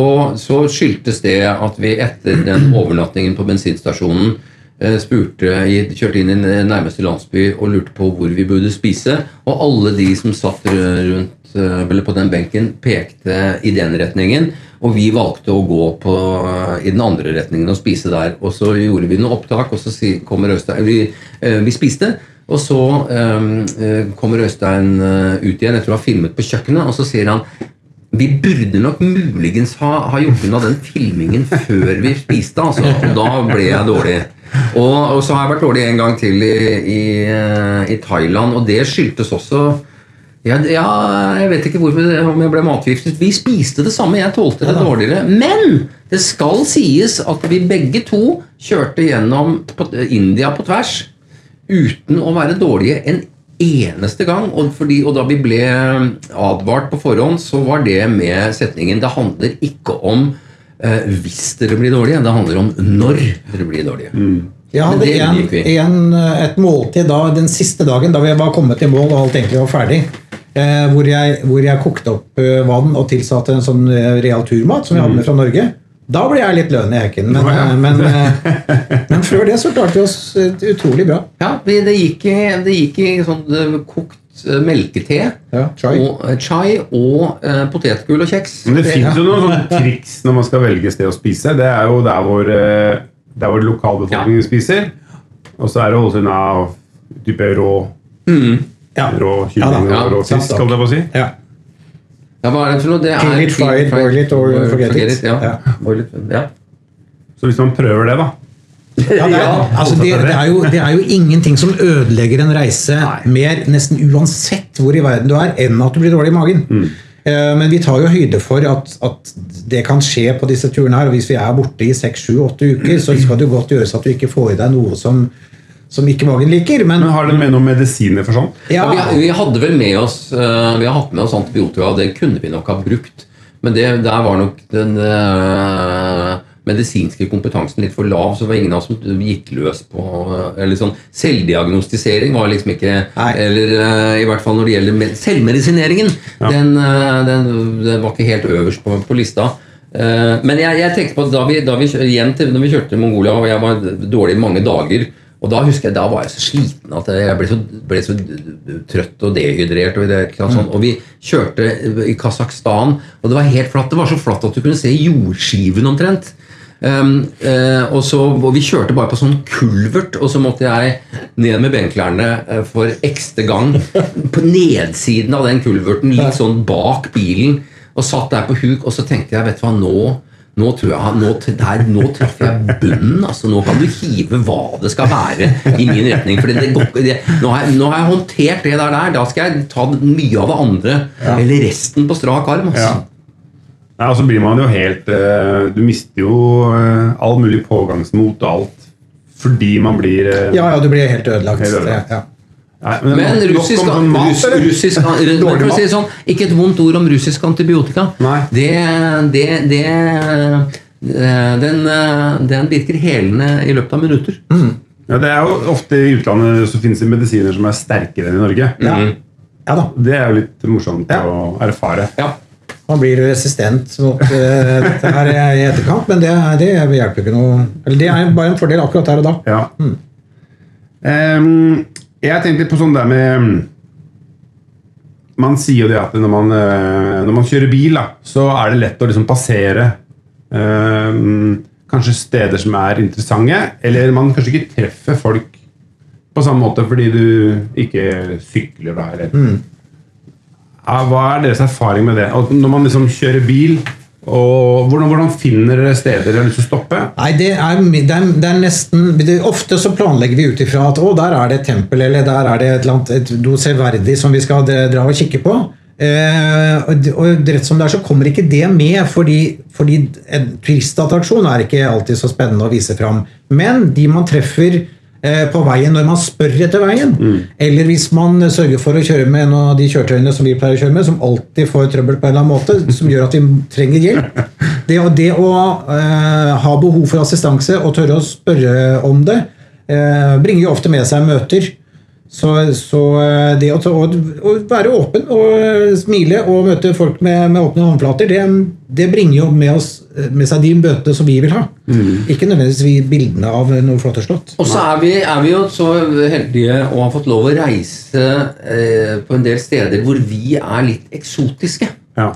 [0.40, 4.38] så skyldtes det at vi etter den overnattingen på bensinstasjonen
[5.02, 5.50] spurte,
[5.92, 9.18] kjørte inn i nærmeste landsby og lurte på hvor vi burde spise.
[9.44, 14.50] Og alle de som satt rundt øh, eller på den benken, pekte i den retningen.
[14.80, 16.16] Og vi valgte å gå på,
[16.80, 18.38] i den andre retningen og spise der.
[18.40, 19.92] Og så gjorde vi noe opptak, og så
[20.24, 21.00] kommer Øystein Vi,
[21.40, 22.14] eh, vi spiste,
[22.50, 22.80] og så
[23.12, 23.50] eh,
[23.84, 27.28] eh, kommer Øystein eh, ut igjen etter å ha filmet på kjøkkenet, og så sier
[27.30, 27.44] han
[28.10, 32.62] vi burde nok muligens ha, ha gjort unna den filmingen før vi spiste.
[32.62, 32.82] Altså.
[32.82, 34.16] Og da ble jeg dårlig.
[34.74, 38.56] Og, og så har jeg vært dårlig en gang til i, i, eh, i Thailand,
[38.58, 39.62] og det skyldtes også
[40.40, 40.84] ja, ja,
[41.36, 43.18] jeg vet ikke hvorfor om jeg ble matforgiftet.
[43.20, 45.26] Vi spiste det samme, jeg tålte det dårligere.
[45.28, 49.58] Men det skal sies at vi begge to kjørte gjennom
[50.08, 50.94] India på tvers
[51.70, 53.20] uten å være dårlige en
[53.60, 54.50] eneste gang.
[54.50, 55.60] Og, fordi, og da vi ble
[56.30, 60.30] advart på forhånd, så var det med setningen Det handler ikke om
[60.82, 63.20] eh, hvis dere blir dårlige, det handler om når
[63.52, 64.14] dere blir dårlige.
[64.70, 68.90] Jeg hadde en, en, et måltid da, den siste dagen, da vi var kommet i
[68.90, 70.04] mål og alt egentlig var ferdig.
[70.50, 74.42] Eh, hvor, jeg, hvor jeg kokte opp eh, vann og tilsatte en sånn eh, real
[74.46, 75.66] turmat som vi hadde med fra Norge.
[76.10, 77.28] Da ble jeg litt lønn i hekken.
[77.30, 77.66] Men, ja.
[77.68, 78.48] eh, men, eh,
[79.12, 81.20] men før det så klarte vi oss eh, utrolig bra.
[81.42, 82.34] Ja, det, gikk i,
[82.66, 83.44] det gikk i sånn
[83.88, 84.16] kokt
[84.64, 85.20] melkete.
[85.52, 85.92] Ja, chai.
[86.02, 88.56] Og, chai og eh, potetgull og kjeks.
[88.66, 91.54] Men det fins jo noen sånne triks når man skal velge sted å spise.
[91.58, 94.90] Det er jo der hvor, der hvor lokalbefolkningen spiser.
[95.60, 97.72] Og så er det å holde seg unna type rå,
[98.96, 99.10] Ja.
[99.20, 101.00] rå kylling og rå fisk, holdt jeg på å si.
[101.14, 101.28] Ja.
[102.40, 103.02] Ja, hva er det for noe?
[103.02, 105.24] Det er Kill it, fry it, boil it or forget it.
[105.26, 105.36] Ja.
[105.44, 105.74] Ja.
[105.84, 106.46] Boil it, ja.
[107.40, 108.30] Så hvis man prøver det, da
[109.00, 112.50] Ja, det, er, altså det, det, er jo, det er jo ingenting som ødelegger en
[112.52, 116.36] reise mer, nesten uansett hvor i verden du er, enn at du blir dårlig i
[116.36, 116.66] magen.
[116.68, 116.90] Mm.
[117.60, 119.32] Men vi tar jo høyde for at, at
[119.70, 121.10] det kan skje på disse turene her.
[121.10, 123.74] og Hvis vi er borte i seks, sju, åtte uker, så skal det jo godt
[123.74, 125.26] gjøres at du ikke får i deg noe som,
[125.90, 126.84] som ikke magen liker.
[126.86, 128.60] Men Men har dere med noen medisiner for sånt?
[128.70, 132.12] ja, Vi, vi hadde vel med oss eh, Vi har hatt med oss antibiotika, det
[132.18, 133.26] kunne vi nok ha brukt.
[133.60, 136.36] Men det, der var nok den eh,
[136.70, 140.04] medisinske kompetansen litt for lav, så var ingen av oss som gikk løs på
[140.36, 143.30] eh, eller sånn, Selvdiagnostisering var liksom ikke Nei.
[143.42, 146.12] Eller eh, i hvert fall når det gjelder med- selvmedisineringen,
[146.44, 147.50] den, eh, den,
[147.84, 149.50] den var ikke helt øverst på, på lista.
[149.92, 152.72] Eh, Men jeg, jeg tenkte på at da vi, da vi, igjen til, når vi
[152.76, 153.80] kjørte til Mongolia, og jeg var
[154.12, 155.08] dårlig i mange dager
[155.40, 157.56] og da husker jeg, da var jeg så sliten at jeg ble så,
[157.88, 158.16] ble så
[158.90, 159.96] trøtt og dehydrert.
[159.96, 160.68] Og, det, sånn.
[160.68, 160.92] og vi
[161.24, 161.70] kjørte
[162.04, 163.88] i Kasakhstan, og det var helt flatt.
[163.88, 166.34] Det var så flatt at du kunne se jordskiven omtrent.
[166.80, 170.94] Um, uh, og, så, og vi kjørte bare på sånn kulvert, og så måtte jeg
[171.40, 173.74] ned med benklærne eh, for ekste gang
[174.32, 178.96] på nedsiden av den kulverten, litt sånn bak bilen, og satt der på huk, og
[178.96, 180.00] så tenkte jeg, vet du hva, nå
[180.58, 181.28] nå, tror jeg, nå,
[181.60, 183.22] der, nå traff jeg bunnen.
[183.24, 186.40] altså Nå kan du hive hva det skal være i min retning.
[186.40, 188.96] For det, det, går det, nå, har jeg, nå har jeg håndtert det der.
[188.96, 190.98] der Da skal jeg ta mye av det andre.
[191.36, 192.72] Eller resten på strak arm.
[192.74, 192.90] Altså.
[192.90, 192.98] Ja.
[194.00, 196.36] Nei, og så blir man jo helt eh, Du mister jo
[196.72, 198.86] eh, all mulig pågangsmot og alt
[199.40, 201.62] fordi man blir eh, ja, ja, du blir helt ødelagt.
[201.64, 202.10] Helt ødelagt.
[202.10, 202.22] Det, ja.
[202.80, 206.46] Nei, men Men russisk, sånn mat, russ, russisk men for å si det sånn, Ikke
[206.46, 208.06] et vondt ord om russisk antibiotika.
[208.48, 208.70] Det,
[209.34, 214.40] det, det eh, den, eh, den virker helende i løpet av minutter.
[215.10, 218.38] Ja, det er jo ofte i utlandet så finnes det medisiner som er sterkere enn
[218.38, 218.72] i Norge.
[218.80, 218.98] Ja.
[219.66, 219.88] ja da.
[219.96, 221.24] Det er jo litt morsomt Ja.
[221.26, 222.08] å erfare.
[222.20, 222.32] Ja.
[222.88, 227.60] Man blir resistent mot uh, dette her i etterkant, men det, det hjelper ikke noe
[227.84, 229.34] Eller det er bare en fordel akkurat her og da.
[229.46, 229.60] Ja.
[231.10, 231.84] Ehm,
[232.20, 233.44] jeg tenkte på sånn der med
[235.40, 238.74] Man sier jo det at når man, eh, når man kjører bil, da, så er
[238.74, 239.86] det lett å liksom passere
[240.52, 241.54] ehm,
[241.88, 245.56] kanskje steder som er interessante, eller man kanskje ikke treffer folk
[246.36, 247.24] på samme måte fordi du
[247.80, 248.04] ikke
[248.44, 252.28] sykler da, eller ja, Hva er deres erfaring med det?
[252.36, 253.80] Og når man liksom kjører bil,
[254.28, 256.98] og hvordan, hvordan finner dere steder dere har lyst til å stoppe?
[257.16, 260.90] Nei, det er, det er, det er nesten det, Ofte så planlegger vi ut ifra
[260.90, 263.32] at å, der er det et tempel, eller der er det et, eller annet, et,
[263.40, 265.56] noe severdig som vi skal dra dra og kikke på.
[266.00, 269.40] Eh, og, og rett som det er, så kommer ikke det med, fordi,
[269.76, 269.98] fordi
[270.36, 273.24] en turistattraksjon er ikke alltid så spennende å vise fram.
[273.52, 274.88] Men de man treffer eh,
[275.52, 277.10] på veien når man spør etter veien,
[277.60, 280.78] eller hvis man sørger for å kjøre med en av de kjøretøyene som vi pleier
[280.78, 283.36] å kjøre med, som alltid får trøbbel på en eller annen måte, som gjør at
[283.36, 283.42] vi
[283.74, 284.40] trenger hjelp.
[284.88, 285.50] Det, det å
[285.92, 289.38] eh, ha behov for assistanse og tørre å spørre om det,
[289.92, 291.68] eh, bringer jo ofte med seg møter.
[292.30, 297.18] Så, så eh, det å, å, å være åpen og eh, smile og møte folk
[297.26, 298.44] med, med åpne håndflater, det,
[298.86, 299.88] det bringer jo med, oss,
[300.30, 301.64] med seg de bøtene som vi vil ha.
[302.30, 304.54] Ikke nødvendigvis vi bildene av noe flotte slott.
[304.62, 305.88] Og så er vi, er vi jo så
[306.30, 308.22] heldige og har fått lov å reise
[308.62, 311.90] eh, på en del steder hvor vi er litt eksotiske.
[312.20, 312.30] Ja.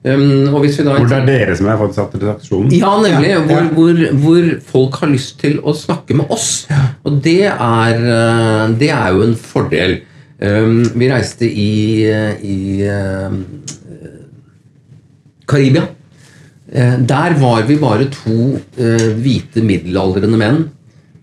[0.00, 2.70] Um, Hvor det er dere som er satt til aksjonen?
[2.72, 3.34] Ja, nemlig.
[3.34, 6.64] Ja, Hvor, hvor, hvor folk har lyst til å snakke med oss.
[7.04, 9.98] Og det er, eh, det er jo en fordel.
[10.40, 13.34] Um, vi reiste i, i uh,
[15.44, 15.84] Karibia.
[16.72, 20.62] Uh, Der var vi bare to uh, hvite middelaldrende menn.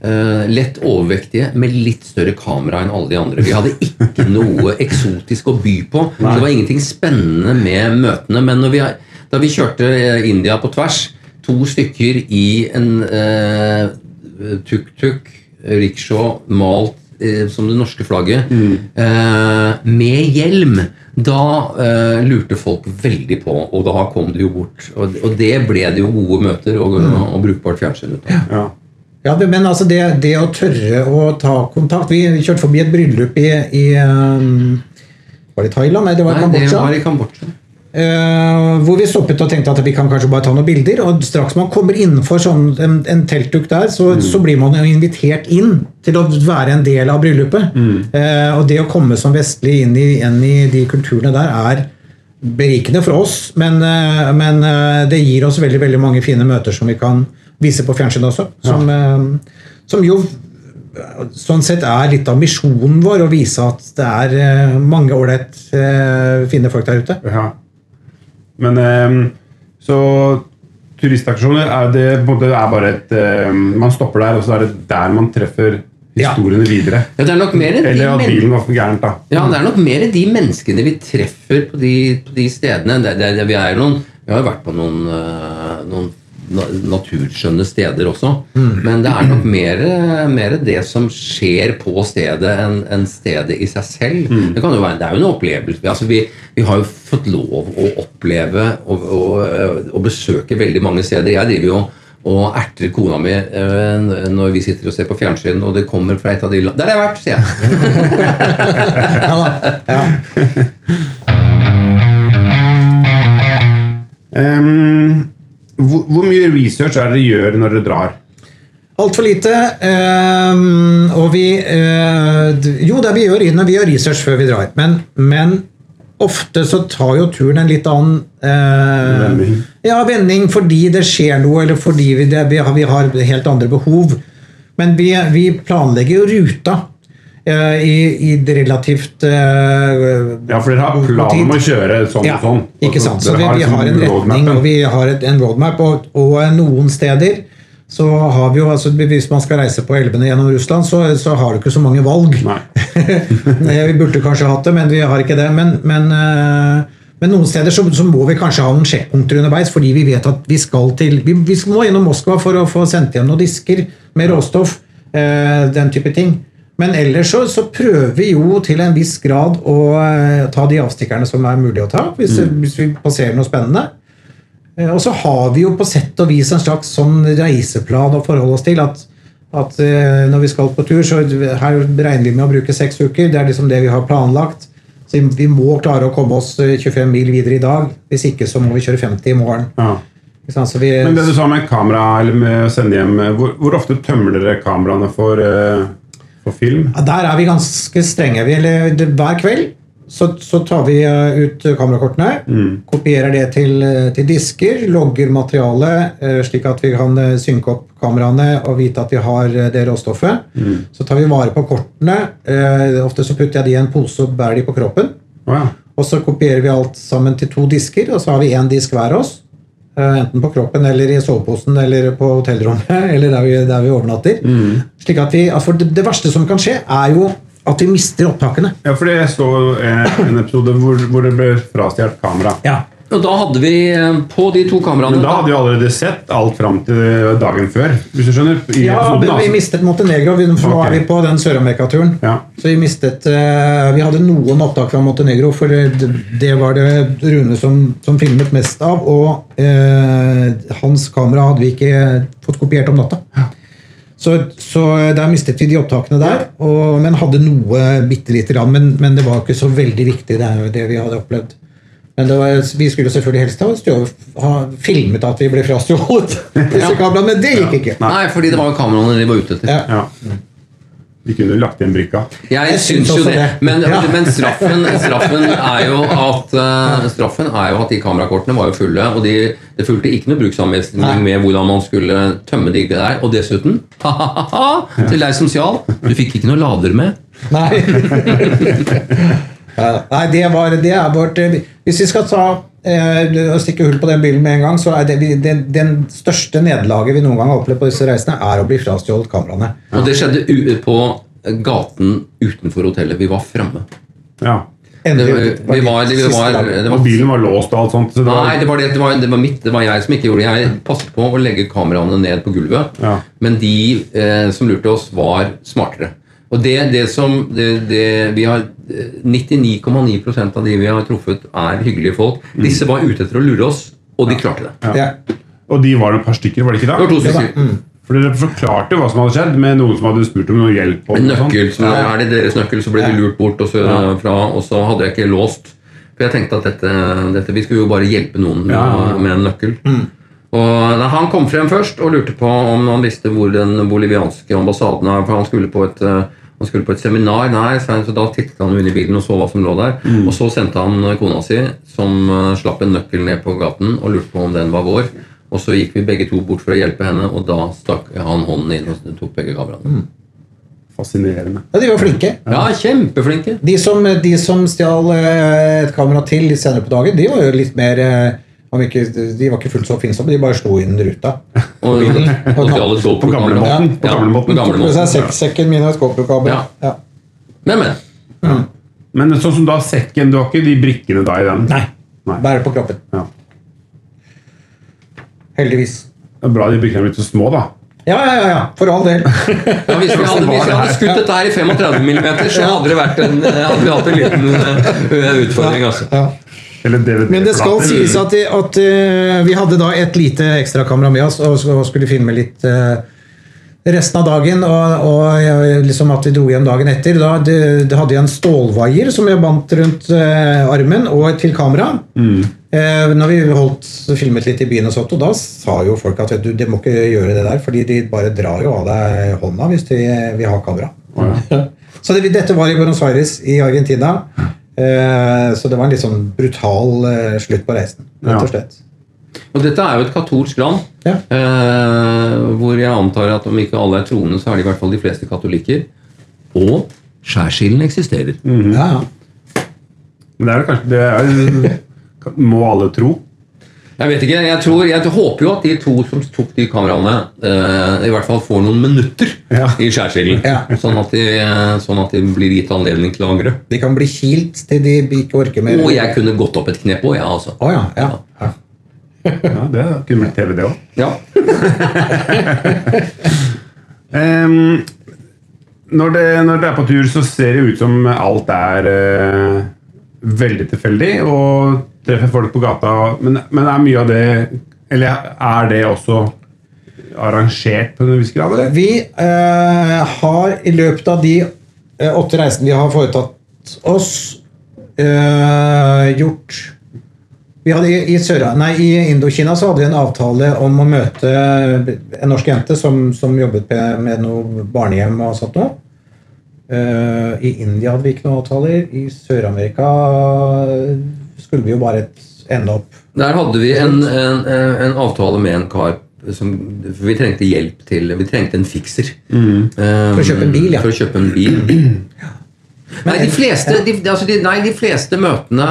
[0.03, 3.45] Eh, lett overvektige med litt større kamera enn alle de andre.
[3.45, 6.07] Vi hadde ikke noe eksotisk å by på.
[6.17, 6.33] Nei.
[6.33, 8.43] det var ingenting spennende med møtene.
[8.49, 8.83] Men når vi,
[9.31, 11.07] da vi kjørte eh, India på tvers,
[11.47, 13.85] to stykker i en uh,
[14.67, 15.29] tuk-tuk,
[15.63, 20.81] rickshaw, malt uh, som det norske flagget, eh, med hjelm,
[21.15, 21.71] da
[22.27, 24.89] lurte folk veldig på, og da kom det jo bort.
[24.93, 28.51] Og, og det ble det jo gode møter og, og brukbart fjernsyn ut av.
[28.51, 28.65] Ja.
[29.27, 32.91] Ja, det- men altså det, det å tørre å ta kontakt Vi kjørte forbi et
[32.93, 34.77] bryllup i, i um,
[35.57, 36.07] Var det Thailand?
[36.07, 36.69] Nei, det var i Kambodsja.
[36.77, 37.53] det var i Kambodsja.
[37.97, 40.99] Uh, hvor vi stoppet og tenkte at vi kan kanskje bare ta noen bilder.
[41.07, 44.83] Og straks man kommer innenfor sånn, en, en teltduk der, så, så blir man jo
[44.85, 47.73] invitert inn til å være en del av bryllupet.
[48.13, 51.81] Eh, og det å komme som vestlig inn i, inn i de kulturene der er
[52.59, 54.61] berikende for oss, men, uh, men
[55.09, 57.23] det gir oss veldig, veldig mange fine møter som vi kan
[57.63, 58.49] vise på fjernsyn også.
[58.65, 59.15] Som, ja.
[59.89, 60.19] som jo
[61.37, 65.57] sånn sett er litt av misjonen vår å vise at det er eh, mange ålreit
[65.75, 67.17] eh, fine folk der ute.
[67.25, 67.49] Ja.
[68.57, 68.79] Men
[69.83, 69.97] så
[70.97, 73.11] turistaksjoner er det på er bare et
[73.53, 75.77] Man stopper der, og så er det der man treffer
[76.17, 76.31] Ja.
[76.31, 77.03] historiene videre.
[77.19, 79.11] Ja, det er nok mer enn Eller at bilen var for gærent, da.
[79.29, 81.93] Ja, det er nok mer de menneskene vi treffer på de,
[82.25, 82.97] på de stedene.
[83.03, 84.97] Det, det, vi, er noen, vi har jo vært på noen,
[85.91, 86.09] noen
[86.47, 88.31] naturskjønne steder også.
[88.55, 89.83] Men det er nok mer,
[90.31, 94.31] mer det som skjer på stedet, enn en stedet i seg selv.
[94.55, 95.83] Det, kan jo være, det er jo en opplevelse.
[95.87, 96.23] Altså, vi,
[96.55, 99.31] vi har jo fått lov å oppleve og, og,
[99.91, 101.35] og besøke veldig mange steder.
[101.35, 101.79] Jeg driver jo
[102.27, 103.99] og erter kona mi øh,
[104.33, 106.75] når vi sitter og ser på fjernsyn, og det kommer fra et av de land
[106.79, 107.43] Der har jeg vært, sier jeg.
[109.27, 109.47] Ja, da.
[109.87, 110.01] ja.
[114.37, 115.31] Ehm,
[115.77, 118.15] hvor, hvor mye research er det dere gjør når dere drar?
[118.97, 119.53] Altfor lite.
[119.85, 124.99] Øh, og vi øh, Jo, det vi gjør, vi gjør research før vi drar, men,
[125.15, 125.59] men
[126.19, 129.59] ofte så tar jo turen en litt annen øh, Vending.
[129.85, 133.47] Ja, vending fordi det skjer noe, eller fordi vi, det, vi, har, vi har helt
[133.47, 134.17] andre behov.
[134.77, 136.79] Men vi, vi planlegger jo ruta
[137.47, 139.31] i, i det relativt uh,
[140.49, 142.63] Ja, for dere har planen om å kjøre sånn Ja, og sånn.
[142.83, 143.23] ikke sant?
[143.23, 146.41] Så vi, vi liksom har en retning, og vi har et, en roadmap, og, og
[146.57, 147.45] noen steder
[147.87, 151.35] så har vi jo, altså Hvis man skal reise på elvene gjennom Russland, så, så
[151.39, 152.35] har du ikke så mange valg.
[153.87, 155.47] Vi burde kanskje hatt det, men vi har ikke det.
[155.55, 156.81] Men, men, uh,
[157.21, 160.27] men noen steder så, så må vi kanskje ha noen sjekkpunkter underveis, fordi vi vet
[160.27, 163.39] at vi skal til Vi, vi må gjennom Moskva for å få sendt hjem noen
[163.39, 163.85] disker
[164.19, 164.81] med råstoff.
[165.15, 166.35] Uh, den type ting.
[166.77, 170.77] Men ellers så, så prøver vi jo til en viss grad å eh, ta de
[170.83, 173.87] avstikkerne som er mulig å ta, hvis, hvis vi passerer noe spennende.
[174.77, 178.23] Eh, Og så har vi jo på sett og vis en slags sånn reiseplan å
[178.25, 178.81] forholde oss til.
[178.83, 179.01] At,
[179.57, 183.01] at eh, når vi skal på tur, så her regner vi med å bruke seks
[183.01, 183.31] uker.
[183.33, 184.69] Det er liksom det vi har planlagt.
[185.07, 187.89] Så vi må klare å komme oss eh, 25 mil videre i dag.
[188.11, 189.71] Hvis ikke så må vi kjøre 50 i morgen.
[189.81, 189.95] Ja.
[190.47, 193.97] Vi, Men det du sa med kamera, eller med å sende hjem, hvor, hvor ofte
[193.99, 195.81] tømmer dere kameraene for, eh,
[196.47, 196.87] for film?
[196.95, 198.45] Ja, Der er vi ganske strenge.
[198.47, 199.67] Vi, eller, hver kveld
[200.07, 202.29] så, så tar vi eh, ut kamerakortene,
[202.87, 207.97] kopierer det til, eh, til disker, logger materialet eh, slik at vi kan synke opp
[207.99, 210.53] kameraene og vite at vi har det råstoffet.
[210.95, 212.17] Så tar vi vare på kortene.
[213.03, 215.11] Ofte så putter jeg de i en pose og bærer de på kroppen.
[215.49, 215.71] Wow.
[215.97, 218.93] Og så kopierer vi alt sammen til to disker, og så har vi én disk
[218.93, 219.39] hver oss.
[219.97, 223.89] Eh, Enten på kroppen eller i soveposen eller på hotellrommet eller der vi, der vi
[223.89, 224.41] overnatter.
[225.01, 227.31] Slik at vi, altså det, det verste som kan skje, er jo
[227.67, 228.69] at vi mister opptakene.
[228.85, 229.47] ja, for jeg så
[229.81, 232.53] eh, en episode hvor, hvor det ble frastjålet kamera.
[232.63, 232.77] Ja.
[233.07, 236.31] Og da hadde vi eh, på de to kameraene Men da hadde vi allerede sett
[236.33, 238.57] alt fram til dagen før, hvis du skjønner.
[238.75, 239.37] I Ja, episoden, altså.
[239.37, 239.53] vi altså.
[239.53, 240.89] mistet Montenegro, vi- for nå okay.
[240.89, 242.11] er vi på den Sør-Amerika-turen.
[242.25, 242.33] Ja.
[242.59, 246.09] Så vi mistet eh, Vi hadde noen opptak fra Montenegro, for det,
[246.41, 246.87] det var det
[247.23, 249.07] Rune som, som filmet mest av.
[249.07, 251.93] Og eh, hans kamera hadde vi ikke
[252.43, 253.21] fått kopiert om natta.
[254.17, 258.71] Så, så der mistet vi de opptakene der, og, men hadde noe bitte lite grann.
[258.73, 261.53] Men, men det var ikke så veldig viktig, det det vi hadde opplevd.
[262.17, 264.51] Men det var, vi skulle selvfølgelig helst ha, stjå- ha
[264.81, 266.33] filmet at vi ble frastjålet
[266.97, 267.97] kameraene, men det gikk ikke.
[268.01, 269.69] Nei, fordi det var kameraene de var ute etter.
[269.69, 269.83] Ja.
[270.31, 270.37] Ja.
[271.27, 272.21] Vi kunne lagt igjen brikka.
[272.47, 273.33] Jeg, Jeg syns jo det.
[273.35, 273.47] det.
[273.67, 273.99] Men, Ja.
[274.13, 278.77] men straffen, straffen, er jo at, uh, straffen er jo at de kamerakortene var jo
[278.79, 279.33] fulle, og de,
[279.77, 281.17] det fulgte ikke noe bruksanvisning Nei.
[281.25, 283.19] med hvordan man skulle tømme de der.
[283.21, 284.69] Og dessuten, ha-ha-ha,
[285.09, 287.19] til deg som sjal, du fikk ikke noe lader med.
[287.51, 287.75] Nei.
[289.77, 292.45] nei, det, var, det er vårt eh, Hvis vi skal ta
[292.83, 295.93] eh, stikke hull på den bilen med en gang, så er det det den, den
[296.11, 299.71] største nederlaget vi noen gang har opplevd på disse reisene, er å bli frastjålet kameraene.
[299.95, 300.97] Og det skjedde u på
[301.63, 303.15] gaten utenfor hotellet.
[303.19, 303.85] Vi var framme.
[304.43, 304.65] Ja.
[305.07, 306.83] Endelig var, var vi var, vi var, dagene.
[306.83, 308.13] det Og bilen var låst og alt sånt.
[308.13, 309.59] Så det var, Nei, det var, det, det, var, det var mitt.
[309.63, 310.61] Det var jeg som ikke gjorde det.
[310.65, 312.99] Jeg passet på å legge kameraene ned på gulvet.
[313.03, 313.17] Ja.
[313.43, 313.75] Men de
[314.11, 316.17] eh, som lurte oss, var smartere.
[316.51, 318.03] Og det, det som det, det,
[318.37, 322.39] vi har eh, 99,9% av de vi har truffet, er hyggelige folk.
[322.55, 323.81] Disse var ute etter å lure oss,
[324.17, 324.95] og de klarte det.
[324.97, 325.09] Ja.
[325.67, 327.33] Og de var et par stykker, var det ikke Det var to da?
[327.35, 327.77] stykker.
[328.07, 331.09] For dere forklarte hva som hadde skjedd, med noen som hadde spurt om noe hjelp.
[331.11, 331.41] og En sånt.
[331.49, 333.83] nøkkel, som er det deres nøkkel, så ble de lurt bort, og så,
[334.21, 335.73] fra, og så hadde jeg ikke låst.
[336.15, 336.93] For jeg tenkte at dette,
[337.35, 339.17] dette Vi skulle jo bare hjelpe noen med, Ja, ja, ja.
[339.21, 339.75] med en nøkkel.
[340.55, 345.07] Og Han kom frem først og lurte på om han visste hvor den bolivianske ambassaden
[345.07, 345.25] er.
[345.25, 346.23] For han skulle på et, eh,
[346.57, 347.49] han skulle på et seminar.
[347.51, 349.97] Nei, så Da tittet han under inn i bilen og så hva som lå der.
[350.25, 354.11] Og så sendte han kona si, som eh, slapp en nøkkel ned på gaten, og
[354.11, 355.09] lurte på om den var vår.
[355.51, 358.43] Og så gikk vi begge to bort for å hjelpe henne, og da stakk han
[358.47, 360.07] hånden inn og tok begge kameraene.
[360.97, 361.61] Fascinerende.
[361.71, 362.31] Ja, de var flinke.
[362.41, 363.59] Ja, kjempeflinke.
[363.61, 367.43] De som, de som stjal eh, et kamera til litt senere på dagen, de var
[367.45, 368.39] jo litt mer eh,
[368.75, 369.03] ikke,
[369.39, 371.37] De var ikke fullt så oppfinnsomme, de bare slo inn ruta.
[371.87, 373.93] Og, og stjal et På gamlemåten.
[374.01, 376.51] På Ja, gamle på Tok seg sekk- sekken min og et GoPro-kabel.
[376.51, 376.65] Ja.
[376.83, 376.95] Ja.
[377.67, 377.79] Men,
[378.43, 378.65] men.
[379.17, 381.63] Men sånn som da sekken, du har ikke de brikkene da i den?
[381.71, 381.83] Nei.
[382.27, 382.39] Nei.
[382.43, 382.99] Bare på kroppen.
[383.15, 383.23] Ja.
[385.57, 385.95] Heldigvis.
[386.37, 387.63] Det er bra de brikkene er blitt så små, da.
[388.07, 388.59] Ja, ja, ja, ja.
[388.79, 389.23] For all del.
[389.25, 392.91] Ja, hvis, vi hadde, hvis vi hadde skutt dette her i 35 mm, så hadde,
[392.91, 395.83] det vært en, hadde vi hatt en liten eh, utfordring.
[395.89, 396.07] Altså.
[396.13, 396.21] Ja.
[397.33, 401.39] Men det skal sies at, at uh, vi hadde da et lite ekstrakamera med oss
[401.43, 402.99] og skulle filme litt uh,
[403.87, 404.63] resten av dagen.
[404.67, 407.19] Og, og liksom at vi dro hjem dagen etter.
[407.21, 407.59] Da det,
[407.89, 411.93] det hadde jeg en stålvaier som jeg bandt rundt uh, armen og til kamera.
[412.67, 413.87] Eh, når vi holdt,
[414.19, 416.81] filmet litt i byen, og sånt, og da sa jo folk at du, de må
[416.81, 419.99] ikke gjøre det der, fordi de bare drar jo av deg hånda hvis de
[420.35, 420.91] vil ha kamera.
[422.03, 424.11] Så det, dette var i Buenos Aires i Argentina.
[424.77, 428.75] Eh, så det var en litt sånn brutal eh, slutt på reisen, rett og slett.
[429.53, 431.15] Og dette er jo et katolsk land, Ja.
[431.33, 434.79] eh, hvor jeg antar at om ikke alle er troende, så er de i hvert
[434.79, 435.85] fall de fleste katolikker.
[436.57, 436.87] Og
[437.25, 438.37] skjærsilden eksisterer.
[438.45, 439.63] Ja, ja.
[440.37, 441.79] Men det er kanskje det er,
[442.37, 443.15] Må alle tro?
[443.97, 447.13] Jeg vet ikke, jeg, tror, jeg håper jo at de to som tok de kameraene,
[447.41, 449.71] eh, i hvert fall får noen minutter Ja.
[449.81, 450.43] i skjærsilden.
[450.45, 450.59] Ja.
[450.77, 451.23] Sånn, at de,
[451.81, 453.55] sånn at de blir gitt anledning til å angre.
[453.71, 455.81] De kan bli kilt til de ikke orker mer.
[455.81, 457.51] Og jeg kunne gått opp et kne på, jeg, ja, altså.
[457.57, 458.09] Oh, ja, ja.
[458.41, 458.49] ja.
[459.27, 460.75] Ja, Det kunne blitt TV, det òg.
[460.95, 461.09] Ja.
[465.97, 469.57] når, det, når dere er på tur, så ser det ut som alt er uh,
[470.21, 472.93] veldig tilfeldig, og treffer folk på gata.
[473.21, 474.25] Men, men er mye av det
[474.87, 476.21] Eller er det også
[477.17, 478.69] arrangert på en viss grad, eller?
[478.71, 484.11] Vi eh, har i løpet av de eh, åtte reisene vi har foretatt oss,
[484.95, 486.61] eh, gjort
[487.73, 488.17] hadde i,
[488.55, 493.09] nei, I Indokina så hadde vi en avtale om å møte en norsk jente som,
[493.13, 495.73] som jobbet med noe barnehjem og sånt noe.
[496.67, 498.87] Uh, I India hadde vi ikke noen avtaler.
[498.91, 499.87] I Sør-Amerika
[501.41, 502.07] skulle vi jo bare
[502.49, 505.97] ende opp Der hadde vi en, en, en avtale med en kar
[506.33, 509.13] som, vi trengte hjelp til Vi trengte en fikser.
[509.29, 510.81] Um, For å kjøpe en bil, ja.
[510.83, 511.59] For å kjøpe en bil.
[513.05, 515.67] Nei, de fleste, de, altså de, nei, de fleste møtene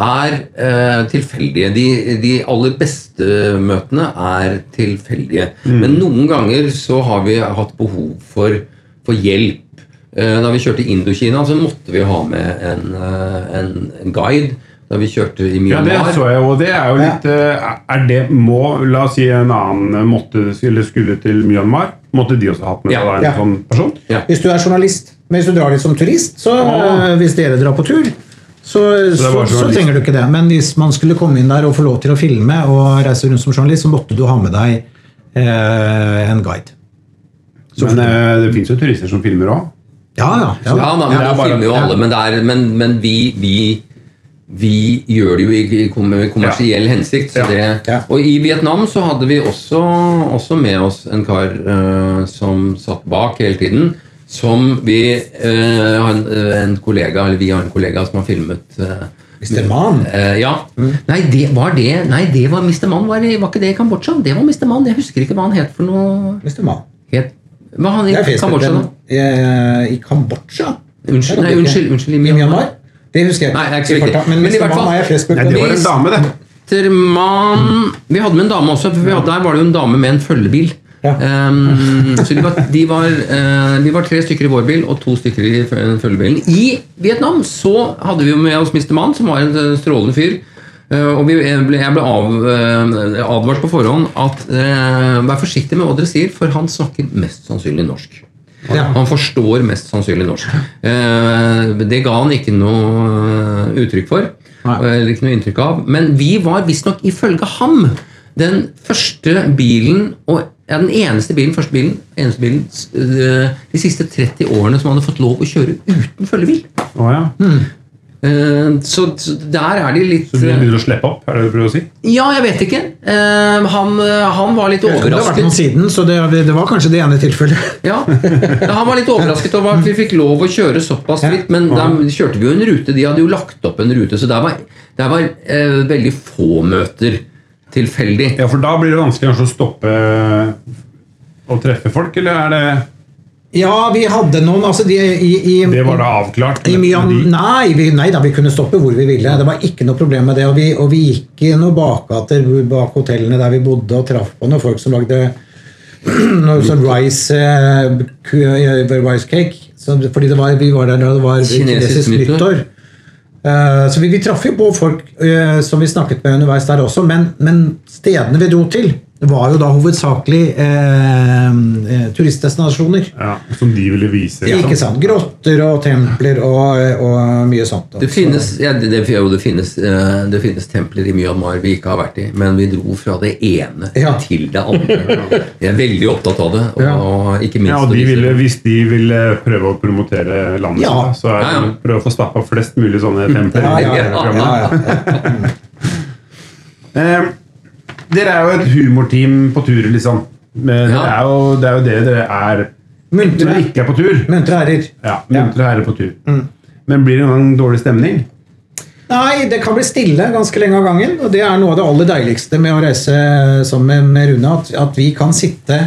[0.00, 1.70] er eh, tilfeldige.
[1.74, 1.86] De,
[2.22, 3.26] de aller beste
[3.60, 5.50] møtene er tilfeldige.
[5.66, 8.62] Men noen ganger så har vi hatt behov for,
[9.06, 9.84] for hjelp.
[10.16, 13.72] Eh, da vi kjørte Indokina, så måtte vi ha med en, eh, en,
[14.04, 14.56] en guide.
[14.90, 15.92] Da vi kjørte i Myanmar.
[15.92, 19.14] Ja, det så jeg, og det er jo litt eh, Er det må La oss
[19.20, 21.92] si en annen måtte eller skulle til Myanmar.
[22.16, 23.04] Måtte de også hatt med Ja.
[23.16, 23.32] en Ja.
[23.36, 23.92] sånn person?
[24.10, 24.24] Ja.
[24.26, 27.60] Hvis du er journalist, men hvis du drar dit som turist, så eh, hvis dere
[27.60, 28.10] drar på tur,
[28.62, 28.82] så,
[29.16, 30.24] så, så, trenger du ikke det.
[30.30, 33.30] Men hvis man skulle komme inn der og få lov til å filme og reise
[33.30, 34.82] rundt som journalist, så måtte du ha med deg
[35.38, 36.74] eh, en guide.
[37.80, 39.68] Men eh, det fins jo turister som filmer òg.
[40.18, 40.50] Ja, ja.
[40.66, 40.74] ja.
[40.74, 41.84] Ja, da, men Ja, da bare- filmer jo ja.
[41.84, 43.54] alle, men, det men, men vi, vi,
[44.50, 46.90] vi gjør det jo i kommersiell ja.
[46.90, 47.32] hensikt.
[47.32, 47.78] Så Ja.
[47.86, 48.02] det.
[48.10, 49.78] Og i Vietnam så hadde vi også,
[50.34, 53.94] også med oss en kar uh, som satt bak hele tiden.
[54.30, 56.26] Som vi uh, har en,
[56.62, 59.06] en kollega, eller vi har en kollega som har filmet uh,
[59.40, 59.68] Mr.
[59.68, 60.02] Man.
[60.06, 60.52] Uh, ja.
[60.76, 60.92] Mm.
[61.06, 62.88] Nei, det var det Nei, det var Mr.
[62.90, 63.06] Mann.
[63.08, 64.18] Var, det- var ikke det i Kambodsja?
[64.24, 64.66] Det var Mr.
[64.66, 64.86] Mann.
[64.86, 66.40] Jeg husker ikke hva han het for noe.
[66.42, 66.62] Mr.
[66.66, 66.82] Man.
[67.14, 67.32] Het,
[67.78, 68.84] hva han i Kambodsja, da?
[69.08, 70.74] Eh, i Kambodsja.
[71.08, 72.74] Unnskyld, nei, unnskyld, unnskyld, I Myanmar.
[73.10, 74.28] Det husker jeg Nei, det er ikke så viktig.
[74.28, 75.36] Men Men i hvert fall- er Facebook.
[75.40, 76.20] Nei, det var en dame, det.
[76.70, 79.74] Terman Vi hadde med en dame også, for vi hadde, der var det jo en
[79.74, 80.72] dame med en følgebil.
[81.00, 81.14] Ja.
[81.48, 85.00] Um, så de var, de, var, uh, vi var tre stykker i vår bil og
[85.00, 86.42] to stykker i følgebilen.
[86.46, 88.92] I Vietnam så hadde vi med oss Mr.
[88.92, 90.40] Mann, som var en eh, strålende fyr.
[90.92, 95.78] Uh, og vi, jeg ble, jeg ble av, uh, advart på forhånd at vær forsiktig
[95.78, 98.20] med hva dere sier, for han snakker mest sannsynlig norsk.
[98.68, 98.90] Ja.
[98.92, 100.52] Han forstår mest sannsynlig norsk.
[100.84, 104.30] Eh, det ga han ikke noe eh, uttrykk for.
[104.68, 105.82] Eller ikke noe inntrykk av.
[105.88, 107.86] Men vi var visstnok ifølge ham
[108.38, 112.60] den første bilen og ja, den eneste bilen, første bilen, eneste bilen
[112.94, 116.60] eh, de siste 30 årene som hadde fått lov å kjøre uten følgebil.
[116.94, 117.24] Oh, ja.
[117.42, 117.64] Eh,
[118.20, 121.46] så, så der er de litt Så de begynner å slippe opp, er det det
[121.46, 121.80] du prøver å si?
[122.12, 122.80] Ja, jeg vet ikke.
[123.00, 123.94] Eh, han,
[124.36, 125.56] han var litt Det har vært noen overrasket.
[125.56, 127.70] siden, så det, det var kanskje det ene tilfellet.
[127.90, 131.48] Ja, Han var litt overrasket over at vi fikk lov å kjøre såpass fritt.
[131.48, 132.92] Men der kjørte vi jo en rute.
[132.92, 134.60] De hadde jo lagt opp en rute, så der var,
[135.00, 137.22] der var eh, veldig få møter
[137.72, 138.34] tilfeldig.
[138.42, 139.96] Ja, for da blir det vanskelig kanskje å stoppe
[141.50, 142.64] og treffe folk, eller er det
[143.50, 146.68] Ja, vi hadde noen altså de, i, i, Det var da avklart?
[146.70, 149.32] I nei, vi, nei da, vi kunne stoppe hvor vi ville.
[149.40, 150.46] Det var ikke noe problem med det.
[150.46, 154.36] Og vi, og vi gikk i noen bakgater bak hotellene der vi bodde, og traff
[154.38, 155.32] på noen folk som lagde
[156.46, 157.90] noe sånn rice, eh,
[158.38, 159.58] eh, rice cake.
[159.74, 162.62] Så, fordi det var, vi var der da det var Kinesisk nyttår.
[163.42, 166.82] Eh, så vi, vi traff jo på folk uh, som vi snakket med underveis der
[166.84, 168.92] også, men, men stedene vi dro til,
[169.28, 173.10] var jo da hovedsakelig eh, eh, turistdestinasjoner.
[173.18, 174.48] Ja, som de ville vise?
[174.48, 174.96] Ikke sant?
[175.02, 177.98] Grotter og templer og, og mye sånt.
[178.00, 181.74] Det finnes, ja, det, det, jo, det, finnes, eh, det finnes templer i Myanmar vi
[181.76, 184.14] ikke har vært i, men vi dro fra det ene Ja.
[184.22, 184.96] til det andre.
[185.60, 186.64] Vi er veldig opptatt av det.
[186.76, 186.96] Og, Ja.
[187.44, 191.12] ikke minst Ja, og de ville, Hvis de ville prøve å promotere landet, Ja.
[191.12, 191.60] sitt, så er Ja, ja.
[191.66, 193.62] det prøve å få stappa flest mulig sånne templer.
[193.62, 195.50] Ja, ja, ja, ja, ja.
[196.90, 197.22] Eh,
[198.14, 200.24] dere er jo et humorteam på tur, liksom.
[200.54, 201.02] Men Ja.
[201.02, 202.64] det, er jo, det er jo det dere er
[203.10, 203.44] Muntre.
[203.44, 204.24] når dere ikke er på tur.
[204.28, 204.90] Muntre herrer.
[205.04, 206.12] Ja, Muntre herrer på tur.
[206.90, 208.24] Men blir det noen gang dårlig stemning?
[209.10, 211.16] Nei, det kan bli stille ganske lenge av gangen.
[211.20, 213.16] Og det er noe av det aller deiligste med å reise
[213.66, 214.52] sammen med, Rune.
[214.58, 215.80] At, at vi kan sitte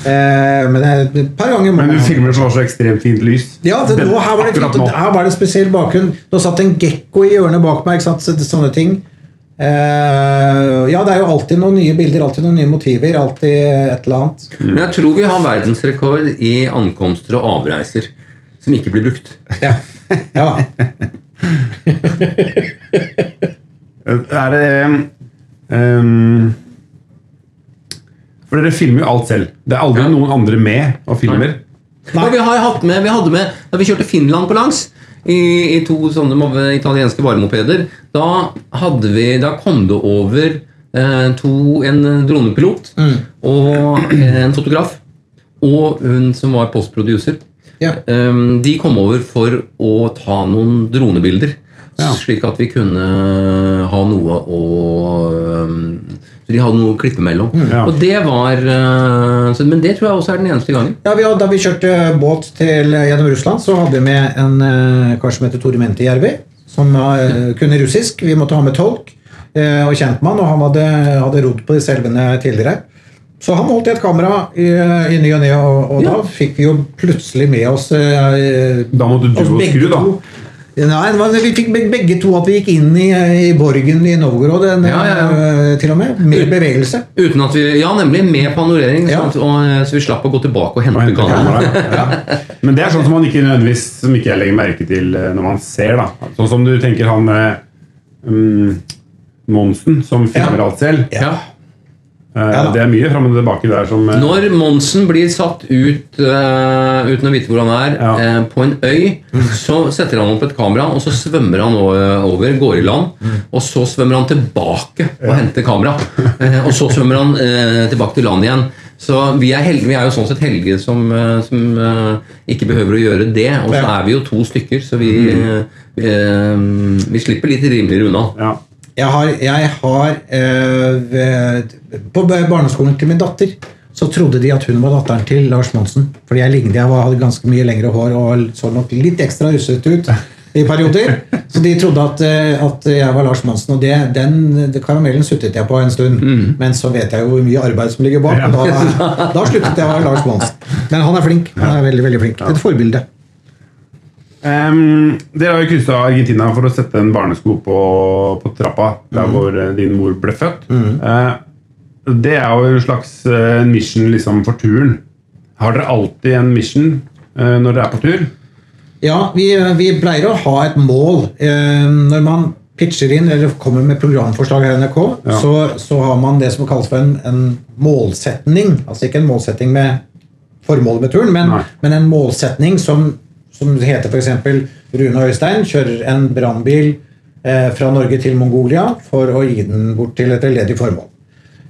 [0.02, 3.44] Eh, men et par ganger Men du filmer filmer så så ekstremt fint lys.
[3.66, 4.58] Ja, det, nå, her var det
[4.90, 6.10] her var det en spesiell bakgrunn.
[6.32, 8.02] Nå satt en gekko i hjørnet bak meg.
[8.02, 8.90] Sånne ting.
[9.62, 13.14] Eh, ja, det er jo alltid noen nye bilder, alltid noen nye motiver.
[13.20, 13.54] Alltid
[13.94, 14.48] et eller annet.
[14.60, 18.08] Men jeg tror vi har verdensrekord i ankomster og avreiser
[18.62, 19.36] som ikke blir brukt.
[19.62, 19.76] Ja,
[20.38, 20.48] ja.
[24.06, 24.68] Er det
[25.72, 26.54] um,
[28.50, 29.52] For dere filmer jo alt selv.
[29.66, 30.10] Det er aldri Ja.
[30.12, 31.54] noen andre med og filmer.
[31.58, 31.68] Nei.
[32.18, 32.30] Nei.
[32.34, 34.88] vi har hatt med, vi hadde med da vi kjørte Finland på langs
[35.26, 35.42] i,
[35.78, 37.86] i to sånne italienske varemopeder.
[38.16, 38.52] Da,
[38.82, 41.54] hadde vi, da kom det over eh, to,
[41.88, 44.98] en dronepilot og en fotograf.
[45.62, 47.38] Og hun som var postproducer.
[47.82, 47.96] Ja.
[48.06, 51.58] Um, de kom over for å ta noen dronebilder.
[52.18, 53.06] Slik at vi kunne
[53.92, 54.62] ha noe å
[55.68, 55.76] um,
[56.54, 57.50] de hadde noe å klippe mellom.
[57.72, 57.86] Ja.
[57.90, 60.96] Og det var uh, så, Men det tror jeg også er den eneste gangen.
[61.06, 64.62] Ja, vi, hadde- Da vi kjørte båt til, gjennom Russland, så hadde vi med en
[64.62, 66.36] eh, kar som heter Tore Mentijärvi,
[66.70, 68.22] som uh, kunne russisk.
[68.28, 69.12] Vi måtte ha med tolk
[69.58, 70.86] uh, og kjentmann, og han hadde,
[71.26, 72.82] hadde rodd på disse elvene tidligere.
[73.42, 74.68] Så han holdt i et kamera i,
[75.16, 76.12] i ny og ne, og, og Ja.
[76.20, 80.02] da fikk vi jo plutselig med oss eh, Da måtte du og skru, da.
[80.78, 83.10] Nei, var- vi fikk begge to at vi gikk inn i,
[83.50, 86.20] i borgen i Novgorod, en, Ja, ja, eh, til og med.
[86.24, 87.02] Med bevegelse.
[87.18, 89.20] Uten at vi, ja, nemlig med panorering, Ja.
[89.30, 92.48] sånn og, eh, så vi slapp å gå tilbake og hente kameraet.
[92.64, 95.34] Men det er sånn som man ikke nødvendigvis Som ikke jeg legger merke til eh,
[95.36, 95.98] når man ser.
[95.98, 96.08] da
[96.38, 97.28] Sånn som du tenker han
[98.24, 98.82] um,
[99.52, 100.66] Monsen, som filmer Ja.
[100.70, 101.06] alt selv.
[101.12, 101.34] Ja.
[102.32, 105.66] Eh, Ja det er mye fram og tilbake der som eh, Når Monsen blir satt
[105.68, 108.12] ut uh, uten å vite hvor han er, Ja.
[108.16, 109.18] uh, på en øy,
[109.60, 113.12] så setter han opp et kamera, og så svømmer han over, går i land,
[113.52, 115.98] og så svømmer han tilbake og henter kamera.
[116.40, 117.36] Uh, og så svømmer han
[117.92, 118.64] tilbake til land igjen.
[119.02, 121.08] Så vi er, heldige, vi er jo sånn sett heldige som,
[121.42, 121.62] som
[122.46, 123.50] ikke behøver å gjøre det.
[123.66, 126.62] Og så er vi jo to stykker, så vi, vi, eh,
[127.10, 128.28] vi slipper litt rimeligere unna.
[128.40, 128.52] ja.
[129.02, 131.62] Jeg har, jeg har øh,
[132.14, 133.56] På barneskolen til min datter
[133.92, 136.06] så trodde de at hun var datteren til Lars Monsen.
[136.28, 139.92] Fordi jeg lignet, jeg hadde ganske mye lengre hår og så nok litt ekstra russete
[139.92, 140.08] ut
[140.56, 141.18] i perioder.
[141.52, 145.56] Så de trodde at, eh, at jeg var Lars Monsen, og det, den karamellen suttet
[145.56, 146.24] jeg på en stund.
[146.60, 149.80] Men så vet jeg jo hvor mye arbeid som ligger bak, og da, da sluttet
[149.84, 150.56] jeg å være Lars Monsen.
[150.92, 151.52] Men han er flink.
[151.60, 152.46] Han er veldig, veldig flink.
[152.48, 153.04] Et forbilde.
[154.44, 157.78] Em, dere har jo kryssa Argentina for å sette en barnesko på,
[158.42, 159.34] på trappa der Mm.
[159.36, 160.64] hvor eh, din mor ble født.
[160.72, 161.32] Eh,
[162.22, 164.96] det er jo en slags uh, mission liksom for turen.
[165.62, 166.88] Har dere alltid en mission
[167.38, 168.24] uh, når dere er på tur?
[169.06, 171.28] Ja, vi, vi pleier å ha et mål.
[171.38, 174.98] Eh, når man pitcher inn eller kommer med programforslag her i NRK,
[175.30, 175.38] Ja.
[175.42, 178.80] så, så har man det som kalles for en, en målsetning.
[178.90, 180.00] Altså ikke en målsetning med
[180.66, 183.12] formålet med turen, men, men en målsetning som,
[183.62, 184.30] som heter f.eks.
[184.92, 186.96] Rune Øystein kjører en brannbil
[187.46, 191.08] eh, fra Norge til Mongolia for å gi den bort til et veldedig formål.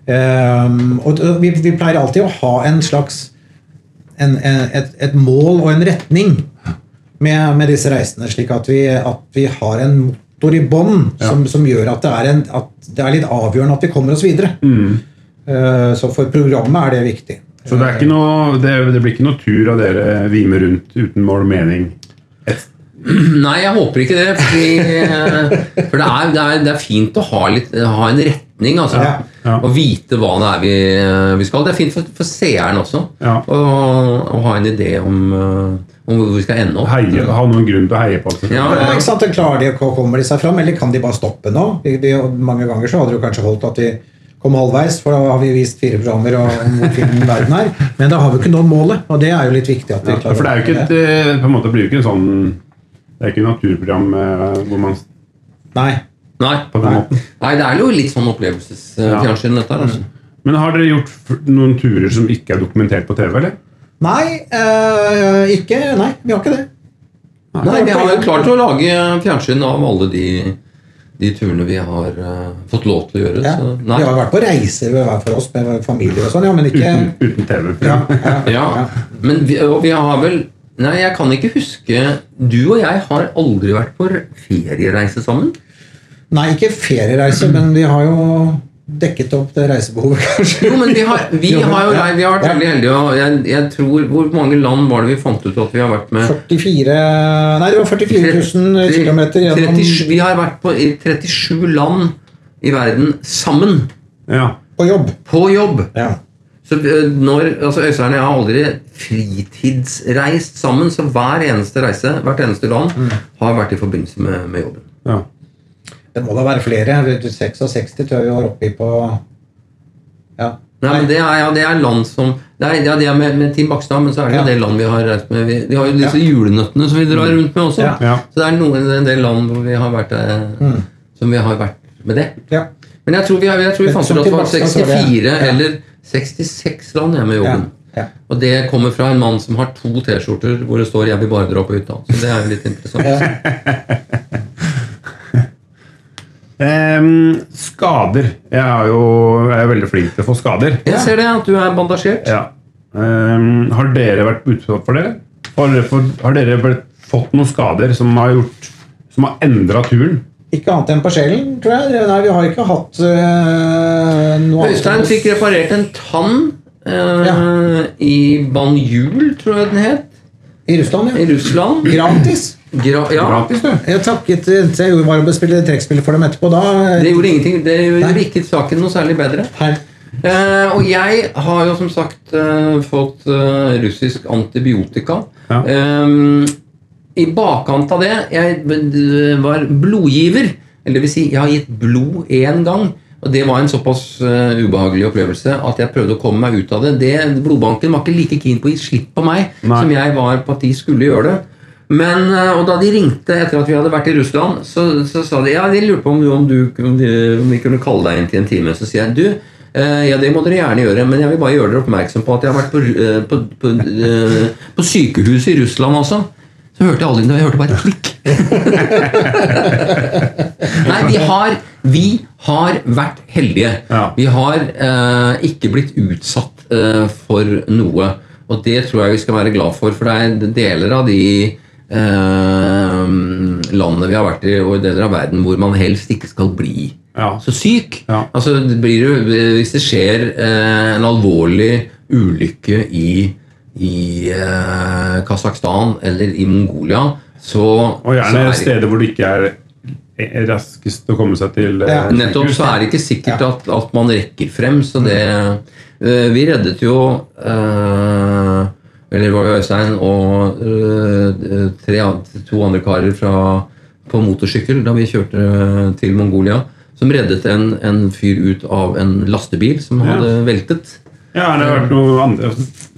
[0.01, 3.27] Um, og vi, vi pleier alltid å ha en slags
[4.17, 6.33] en, en, et, et mål og en retning
[7.21, 9.99] med, med disse reisene, slik at vi, at vi har en
[10.41, 13.77] motor i bånn som, som gjør at det, er en, at det er litt avgjørende
[13.77, 14.55] at vi kommer oss videre.
[15.45, 17.37] Eh, så for programmet er det viktig.
[17.65, 20.95] Så det, er ikke noe, det, det blir ikke noe tur av dere vime rundt
[20.97, 21.89] uten mål og mening?
[22.49, 22.63] Et,
[23.45, 24.31] Nei, jeg håper ikke det.
[24.37, 28.21] Fordi, eh, for det er, det, er, det er fint å ha, litt, ha en
[28.21, 28.81] retning.
[28.81, 29.13] Altså, Ja,
[29.45, 29.55] ja.
[29.65, 30.73] Og vite hva det er vi,
[31.39, 31.63] vi skal.
[31.65, 33.01] Det er fint for, for seeren også.
[33.23, 33.39] Ja.
[33.41, 33.61] Å
[34.37, 36.91] å ha en idé om, eh, om hvor vi skal ende opp.
[36.93, 38.35] heie, ha noen grunn til å heie på?
[38.51, 39.25] Ja, Ja, ikke sant?
[39.33, 41.67] Klarer de, kommer de seg fram, eller kan de bare stoppe nå?
[41.85, 43.91] Vi, vi, mange ganger så hadde det kanskje holdt at de
[44.41, 47.71] kom halvveis, for da har vi vist fire programmer og- om hvor fin verden er.
[47.99, 49.91] Men da har vi ikke nådd målet, og det er jo litt viktig.
[49.95, 51.83] at vi Ja, klarer for det er jo ikke et, eh, på en måte blir
[51.85, 52.53] jo ikke en sånn
[53.21, 54.95] Det er ikke et naturprogram eh, hvor man
[55.75, 55.91] Nei.
[56.41, 56.55] Nei.
[56.73, 56.93] på den Nei.
[56.99, 57.19] måten.
[57.41, 59.83] Nei, det er jo litt sånn opplevelsesfjernsyn, dette her.
[59.85, 60.03] Altså.
[60.43, 63.51] Men har dere gjort noen turer som ikke er dokumentert på TV, eller?
[64.01, 66.67] Nei, øh, ikke Nei, vi har ikke det.
[67.53, 70.25] Nei, vi har jo klart å lage fjernsyn av alle de,
[71.21, 73.43] de turene vi har uh, fått lov til å gjøre.
[73.45, 73.53] Ja.
[73.59, 76.69] Så, Vi har vært på reiser hver for oss med familier og sånn, ja, men
[76.71, 77.75] ikke Uten, uten TV.
[77.85, 78.65] ja, ja, Ja,
[79.21, 80.41] men vi, og vi har vel
[80.81, 81.99] Nei, jeg kan ikke huske
[82.39, 84.07] Du og jeg har aldri vært på
[84.47, 85.51] feriereise sammen.
[86.33, 88.27] Nei, ikke feriereise, men vi har jo
[88.99, 90.67] dekket opp det reisebehovet, kanskje.
[90.67, 92.53] Jo, men vi har, vi har jo vi har vært Ja.
[92.53, 92.95] veldig heldige.
[92.97, 95.89] Og jeg, jeg tror, Hvor mange land var det vi fant ut at vi har
[95.93, 96.27] vært med?
[96.49, 96.97] 44
[97.61, 102.09] Nei, det var 44 000 km gjennom 37, Vi har vært på, i 37 land
[102.61, 103.79] i verden sammen.
[104.29, 104.51] Ja.
[104.77, 105.09] På jobb.
[105.25, 105.85] På jobb.
[105.97, 106.11] Ja.
[106.67, 108.61] Så eh, når, altså Øystein og jeg har aldri
[109.01, 112.93] fritidsreist sammen, så hver eneste reise, hvert eneste land,
[113.41, 114.83] har vært i forbindelse med, med jobben.
[115.09, 115.21] ja.
[116.13, 116.97] Det må da være flere.
[117.23, 118.89] 66 tror jeg vi var oppi på
[120.39, 120.51] Ja.
[120.81, 123.35] Nei, men det er, ja, det er land som Det er, ja, det er med,
[123.37, 124.45] med Team Bakstad, men så er det jo Ja.
[124.47, 125.45] det land vi har reist med.
[125.45, 127.89] Vi, vi har jo disse julenøttene som vi drar rundt med også.
[128.33, 130.73] Så det er noen, en del land hvor vi har vært eh,
[131.19, 132.27] som vi har vært med det.
[132.51, 132.65] ja.
[133.05, 134.79] Men jeg tror vi, jeg tror vi fant ut at det var Team Bakstad så
[134.79, 135.37] var det- 64 ja.
[135.51, 137.63] eller 66 land jeg med jobben.
[137.97, 138.05] ja.
[138.29, 141.27] Og det kommer fra en mann som har to T-skjorter hvor det står 'Jeg vil
[141.29, 142.01] bare dra på hytta'.
[142.09, 143.05] Så det er jo litt interessant.
[146.61, 146.67] ja.
[146.67, 148.29] Ehm, skader.
[148.53, 149.01] Jeg er jo
[149.49, 150.79] jeg er veldig flink til å få skader.
[150.85, 152.29] Jeg ser det at du er bandasjert.
[152.29, 152.43] Ja.
[152.93, 155.05] Um, har dere vært utsatt for det?
[155.55, 158.67] Har dere, for, har dere blitt, fått noen skader som har gjort
[159.11, 160.21] Som har endra turen?
[160.51, 162.03] Ikke annet enn på sjelen, tror jeg.
[162.07, 166.37] Nei, vi har ikke hatt øh, noe Øystein fikk reparert en tann
[166.83, 167.35] eh, Ja.
[168.03, 168.17] i
[168.51, 170.09] Banjul, tror jeg den het,
[170.67, 171.27] I Russland, i.
[171.31, 171.87] Russland.
[171.87, 172.49] Gratis.
[172.71, 173.71] Gra ja, Gratis, du.
[173.91, 176.51] Jeg takket Jeg var å spille trekkspill for dem etterpå.
[176.53, 176.61] Da
[177.03, 177.57] det gjorde ingenting.
[177.65, 178.25] Det gjorde Nei.
[178.29, 179.45] ikke saken noe særlig bedre.
[179.59, 179.75] Her.
[180.21, 185.21] Eh, og jeg har jo som sagt eh, fått eh, russisk antibiotika.
[185.51, 185.61] Ja.
[185.67, 186.55] Eh,
[187.19, 190.53] I bakkant av det Jeg eh, var blodgiver.
[190.81, 192.93] Eller det vil si, jeg har gitt blod én gang.
[193.21, 196.71] Og det var en såpass eh, ubehagelig opplevelse at jeg prøvde å komme meg ut
[196.73, 196.95] av det.
[197.03, 197.15] det.
[197.43, 199.75] Blodbanken var ikke like keen på å gi slipp på meg Nei.
[199.83, 201.39] som jeg var på at de skulle gjøre det.
[201.91, 205.23] Men, eh, og Da de ringte etter at vi hadde vært i Russland, så, så
[205.27, 207.09] sa de ja, de lurte på om, du, om, du, om, de,
[207.41, 208.71] om vi kunne kalle deg inn til en time.
[208.77, 209.25] Så sier jeg du,
[209.75, 212.35] eh, ja det må dere gjerne gjøre, men jeg vil bare gjøre dere oppmerksom på
[212.37, 213.67] at jeg har vært på, eh, på, på,
[214.07, 214.45] eh,
[214.77, 216.17] på sykehuset i Russland også.
[216.71, 218.05] Så hørte jeg aldri det, jeg hørte bare et klikk.
[220.91, 221.51] Nei, vi har,
[221.83, 222.07] vi
[222.47, 223.71] har vært heldige.
[223.91, 224.05] Ja.
[224.15, 228.07] Vi har eh, ikke blitt utsatt eh, for noe.
[228.51, 231.21] Og det tror jeg vi skal være glad for, for det er deler av de
[231.91, 233.03] eh,
[233.75, 236.51] landene vi har vært i, og i deler av verden hvor man helst ikke skal
[236.57, 237.33] bli Ja.
[237.43, 238.03] så syk.
[238.07, 238.21] Ja.
[238.33, 239.15] Altså, det blir jo,
[239.57, 243.33] hvis det skjer eh, en alvorlig ulykke i,
[243.79, 243.95] i
[244.31, 247.03] eh, Kasakhstan eller i Mongolia,
[247.41, 247.65] så
[248.05, 249.51] Og gjerne så er- steder hvor det ikke er
[250.21, 251.81] er raskest å komme seg til.
[251.81, 252.09] eh, Ja.
[252.13, 256.45] Nettopp, så er det ikke sikkert at, at man rekker frem, så det eh, Vi
[256.45, 258.67] reddet jo eh,
[259.11, 261.99] Eller var Øystein og eh, tre,
[262.47, 263.33] to andre karer fra,
[264.11, 266.61] på motorsykkel da vi kjørte eh, til Mongolia,
[266.95, 270.13] som reddet en, en fyr ut av en lastebil som Ja.
[270.15, 270.97] hadde veltet.
[271.33, 272.49] Ja, det har vært noe andre.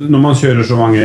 [0.01, 1.01] Når man kjører så mange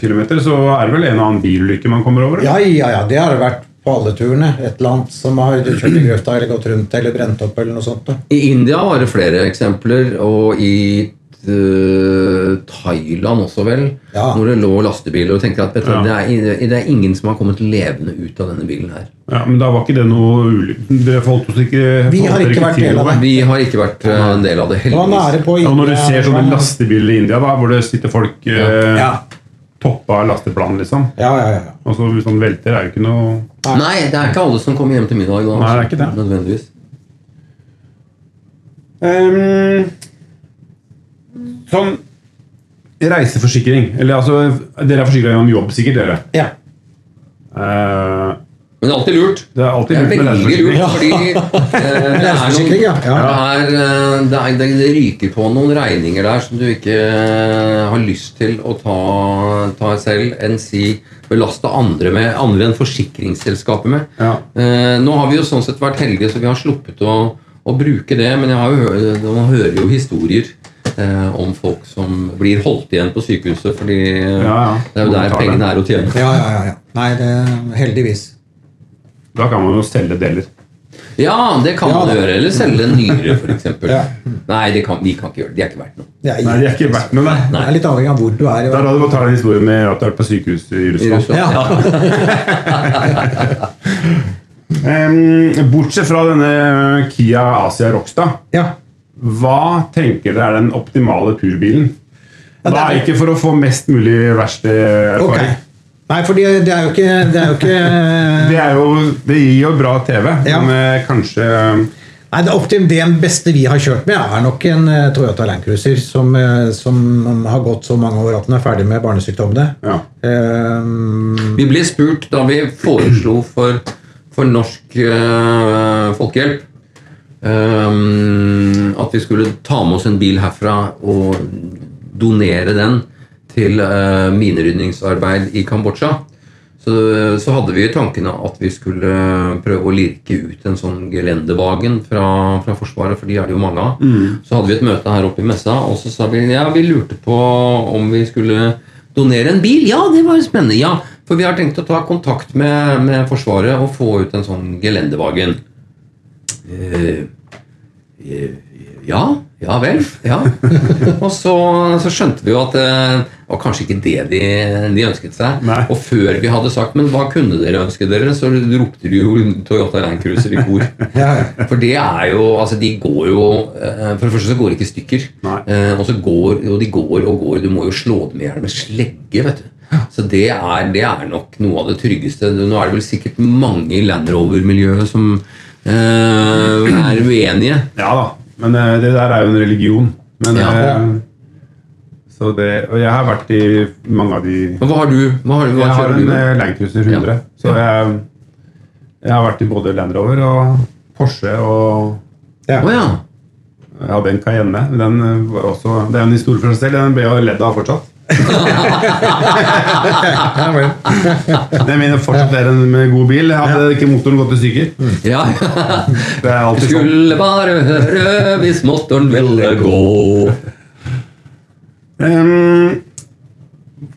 [0.00, 2.42] kilometer, så er det vel en og annen bilulykke man kommer over?
[2.44, 4.50] Ja, ja, ja, det har det vært på alle turene.
[4.60, 7.72] Et eller annet som har kjørt i grøfta eller gått rundt eller brent opp eller
[7.78, 8.04] noe sånt.
[8.10, 8.18] Da.
[8.36, 10.74] I India var det flere eksempler, og i
[11.08, 11.14] eh,
[11.46, 13.84] Thailand også, vel.
[14.14, 14.32] Ja.
[14.34, 15.36] Hvor det lå lastebiler.
[15.36, 16.02] Og tenkte at vet du, Ja.
[16.02, 19.06] det, er, det er ingen som har kommet levende ut av denne bilen her.
[19.30, 20.98] Ja, Men da var ikke det noe ulykke?
[21.06, 23.16] Dere holdt oss ikke Vi har ikke vært del av det.
[23.22, 25.44] Vi har ikke vært uh, en del av det, Det heldigvis.
[25.44, 28.96] på Ja, når du ser sånne lastebiler i India, da, hvor det sitter folk uh,
[28.98, 29.10] Ja,
[29.78, 31.50] toppa lasteplanen, liksom ja, ja.
[31.54, 31.76] ja.
[31.84, 34.74] Og så hvis han velter, er jo ikke noe Nei, det er ikke alle som
[34.78, 35.58] kommer hjem til middag da.
[35.60, 36.08] Nei, det er ikke det.
[36.16, 36.66] Nødvendigvis.
[39.04, 39.90] Ehm,
[41.70, 41.96] Sånn
[42.98, 44.38] reiseforsikring Eller altså
[44.82, 46.18] Dere er forsikra gjennom jobb, sikkert, dere.
[46.34, 46.48] ja.
[47.58, 48.32] Eh,
[48.80, 49.40] Men det er alltid lurt.
[49.58, 51.38] det er alltid Det er lurt med veldig lurt, reiseforsikring.
[51.38, 52.92] fordi eh, det, er noen, Ja.
[53.02, 56.94] det, er, eh, det, er, det, det ryker på noen regninger der som du ikke
[56.94, 58.98] eh, har lyst til å ta,
[59.80, 64.06] ta selv, enn si belaste andre med, andre enn forsikringsselskapet med.
[64.22, 64.36] Ja.
[64.56, 67.16] Eh, nå har vi jo sånn sett vært heldige, så vi har sluppet å,
[67.68, 70.46] å bruke det, men jeg har jo, man hører jo historier
[70.98, 74.76] eh, om folk som blir holdt igjen på sykehuset, fordi eh, Ja, ja.
[74.94, 76.12] det er jo der Må pengene er å tjene.
[76.14, 76.76] ja, ja, ja, ja.
[76.98, 77.32] Nei, det
[77.78, 78.22] heldigvis.
[79.38, 80.44] Da kan man jo selge deler.
[81.18, 81.34] Ja,
[81.64, 82.32] det kan Ja, man gjøre.
[82.38, 83.64] Eller selge en nyre, f.eks.
[83.90, 84.02] Ja.
[84.48, 85.56] Nei, det kan, vi kan ikke gjøre det.
[85.58, 86.06] De er ikke verdt noe.
[86.22, 87.38] Det er, Nei, de er ikke verdt noe, nei.
[87.52, 88.60] det er litt avhengig av hvor du er.
[88.62, 90.92] i Da hadde du fortalt en historie med at du er på sykehus i I
[90.94, 91.14] Russland.
[91.18, 91.38] Russland.
[91.42, 91.48] Ja.
[95.08, 96.50] um, bortsett fra denne
[97.14, 98.64] Kia Asia Rockstad, Ja.
[99.22, 101.88] Hva tenker dere er den optimale turbilen?
[102.64, 104.68] Ja, det Da er- er ikke for å få mest mulig verste
[105.22, 105.56] Okay.
[106.08, 107.78] Nei, for det det er jo ikke Det, er jo ikke,
[108.50, 110.60] Det, er jo, det gir jo bra TV, Ja.
[110.60, 111.88] men eh, kanskje
[112.30, 115.62] Nei, det, optim, det beste vi har kjørt med, er nok en eh, Toyota Land
[115.64, 119.64] Cruiser som, eh, som har gått så mange år at den er ferdig med barnesykdommene.
[119.82, 119.94] Ja.
[120.22, 123.80] Eh, Vi ble spurt da vi foreslo for,
[124.36, 126.67] for Norsk uh, Folkehjelp
[127.40, 131.36] Ehm, at vi skulle ta med oss en bil herfra og
[132.18, 133.02] donere den
[133.54, 136.10] til uh, minerydningsarbeid i Kambodsja.
[136.78, 136.94] Så,
[137.42, 139.10] så hadde vi i tankene at vi skulle
[139.64, 142.24] prøve å lirke ut en sånn gelendevagen fra,
[142.64, 143.98] fra Forsvaret, for de er det jo mange av.
[144.46, 146.86] Så hadde vi et møte her oppe i messa, og så sa vi ja, vi
[146.86, 148.76] lurte på om vi skulle
[149.18, 149.84] donere en bil.
[149.90, 150.78] Ja, det var jo spennende.
[150.78, 150.94] ja,
[151.28, 154.78] For vi har tenkt å ta kontakt med, med Forsvaret og få ut en sånn
[154.80, 155.58] gelendevagen.
[156.68, 157.24] Eh,
[159.08, 159.22] ja,
[159.62, 160.00] ja vel.
[160.26, 160.38] Ja.
[161.24, 161.54] Og så,
[162.02, 164.40] så skjønte vi jo at eh, det var kanskje ikke det de,
[164.92, 165.62] de ønsket seg.
[165.64, 165.78] Nei.
[165.88, 169.38] Og før vi hadde sagt 'men hva kunne dere ønske dere', så ropte de jo
[169.64, 170.84] Toyota Land Cruiser i kor.
[171.18, 171.30] Ja.
[171.70, 173.44] For det er jo Altså, de går jo
[173.74, 175.24] eh, For det første så går de ikke i stykker.
[175.64, 177.62] Eh, og så går jo de går og går.
[177.64, 179.66] Du må jo slå dem i hjel med slegge, vet du.
[180.12, 182.50] Så det er, det er nok noe av det tryggeste.
[182.52, 185.38] Nå er det vel sikkert mange i Land Rover-miljøet som
[185.86, 187.78] er uenige.
[187.98, 188.26] Ja da,
[188.62, 190.08] men eh, det der er jo en religion.
[190.44, 190.70] Men, Ja.
[190.70, 191.08] eh,
[192.38, 195.32] så det, og jeg har vært i mange av de Men hva har du?
[195.44, 197.38] Hva har, hva Jeg har en eh, 100, Ja.
[197.58, 198.20] så jeg,
[199.24, 200.78] jeg har vært i både Land Rover og
[201.18, 202.18] Porsche og
[202.68, 202.82] Ja.
[202.84, 203.06] Oh, ja.
[204.00, 204.84] jeg hadde en Cayenne.
[204.98, 207.00] Den eh, var også, det er en historie for seg selv.
[207.02, 208.06] Den ble jo ledd av fortsatt.
[210.58, 211.62] Ja.
[211.88, 213.52] Jeg mener fortsatt det er en med god bil.
[213.56, 214.86] Hadde ikke motoren gått i stykker.
[215.28, 215.44] ja.
[216.42, 217.08] Det er alltid sånn.
[217.08, 220.00] Skulle bare høre hvis motoren ville gå.
[222.18, 223.02] Um,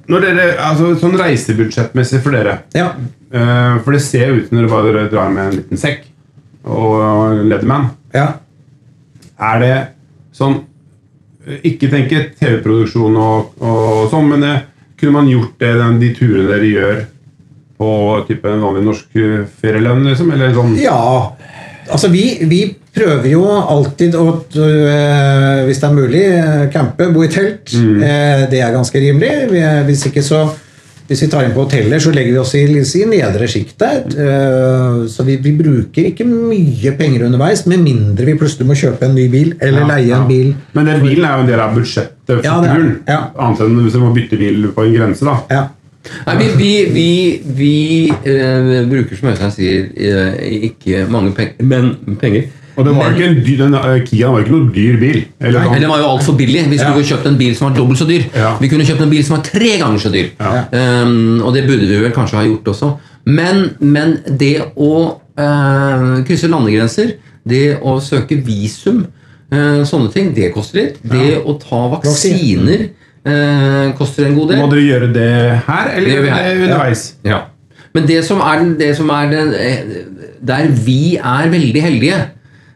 [0.10, 2.88] når dere, altså Sånn reisebudsjettmessig for dere Ja.
[2.98, 6.08] uh, For det ser ut når dere bare drar med en liten sekk
[6.66, 7.88] og Leatherman.
[8.14, 8.28] ja.
[9.42, 9.76] Er det
[10.38, 10.60] sånn
[11.66, 14.58] Ikke tenke TV-produksjon og, og sånn, men det,
[15.02, 17.00] kunne man gjort det den, de turene dere gjør
[17.82, 17.94] på
[18.28, 20.30] type en vanlig norsk eh, ferielønn, liksom?
[20.36, 21.00] Eller sånn Ja,
[21.90, 22.62] altså vi, vi
[22.94, 24.26] prøver jo alltid å,
[24.62, 26.26] øh, hvis det er mulig,
[26.76, 27.74] campe, bo i telt.
[27.74, 29.48] Eh, det er ganske rimelig.
[29.50, 30.44] Vi, hvis ikke så
[31.12, 34.14] hvis vi tar inn på hoteller, så legger vi oss i, i nedre sjiktet.
[34.16, 39.10] Eh, så vi, vi bruker ikke mye penger underveis, med mindre vi plutselig må kjøpe
[39.10, 40.22] en ny bil eller Ja, leie ja.
[40.22, 40.54] en bil.
[40.78, 42.96] Men den bilen er jo en del av budsjettet for Ja, er turen.
[43.10, 43.20] Ja.
[43.44, 45.36] Annet enn hvis du må bytte bil på en grense, da.
[45.52, 45.68] Ja.
[46.26, 47.10] Nei, vi vi, vi,
[47.60, 47.74] vi
[48.10, 50.40] eh, bruker, som Øystein sier, eh,
[50.72, 51.92] ikke mange penger, men
[52.24, 52.48] penger.
[52.82, 53.76] Og det var jo ikke en dyr, den
[54.08, 55.20] Kiaen var ikke noe dyr bil.
[55.38, 55.84] Eller sånn.
[55.84, 56.64] den var jo altfor billig.
[56.72, 57.10] Vi skulle ja.
[57.12, 58.26] kjøpt en bil som var dobbelt så dyr.
[58.34, 58.56] Ja.
[58.58, 60.32] Vi kunne kjøpt en bil som var tre ganger så dyr.
[60.42, 60.64] Ja.
[60.74, 62.92] Um, og det burde vi vel kanskje ha gjort også.
[63.30, 67.14] Men, men det å uh, krysse landegrenser,
[67.46, 69.06] det å søke visum,
[69.54, 71.00] uh, sånne ting, det koster litt.
[71.06, 74.66] Det å ta vaksiner uh, koster en god del.
[74.66, 75.32] Må dere gjøre det
[75.70, 77.08] her, eller gjør vi det underveis?
[77.30, 77.46] Ja.
[77.96, 79.80] Men det som er, det som er den, eh,
[80.42, 82.20] Der vi er veldig heldige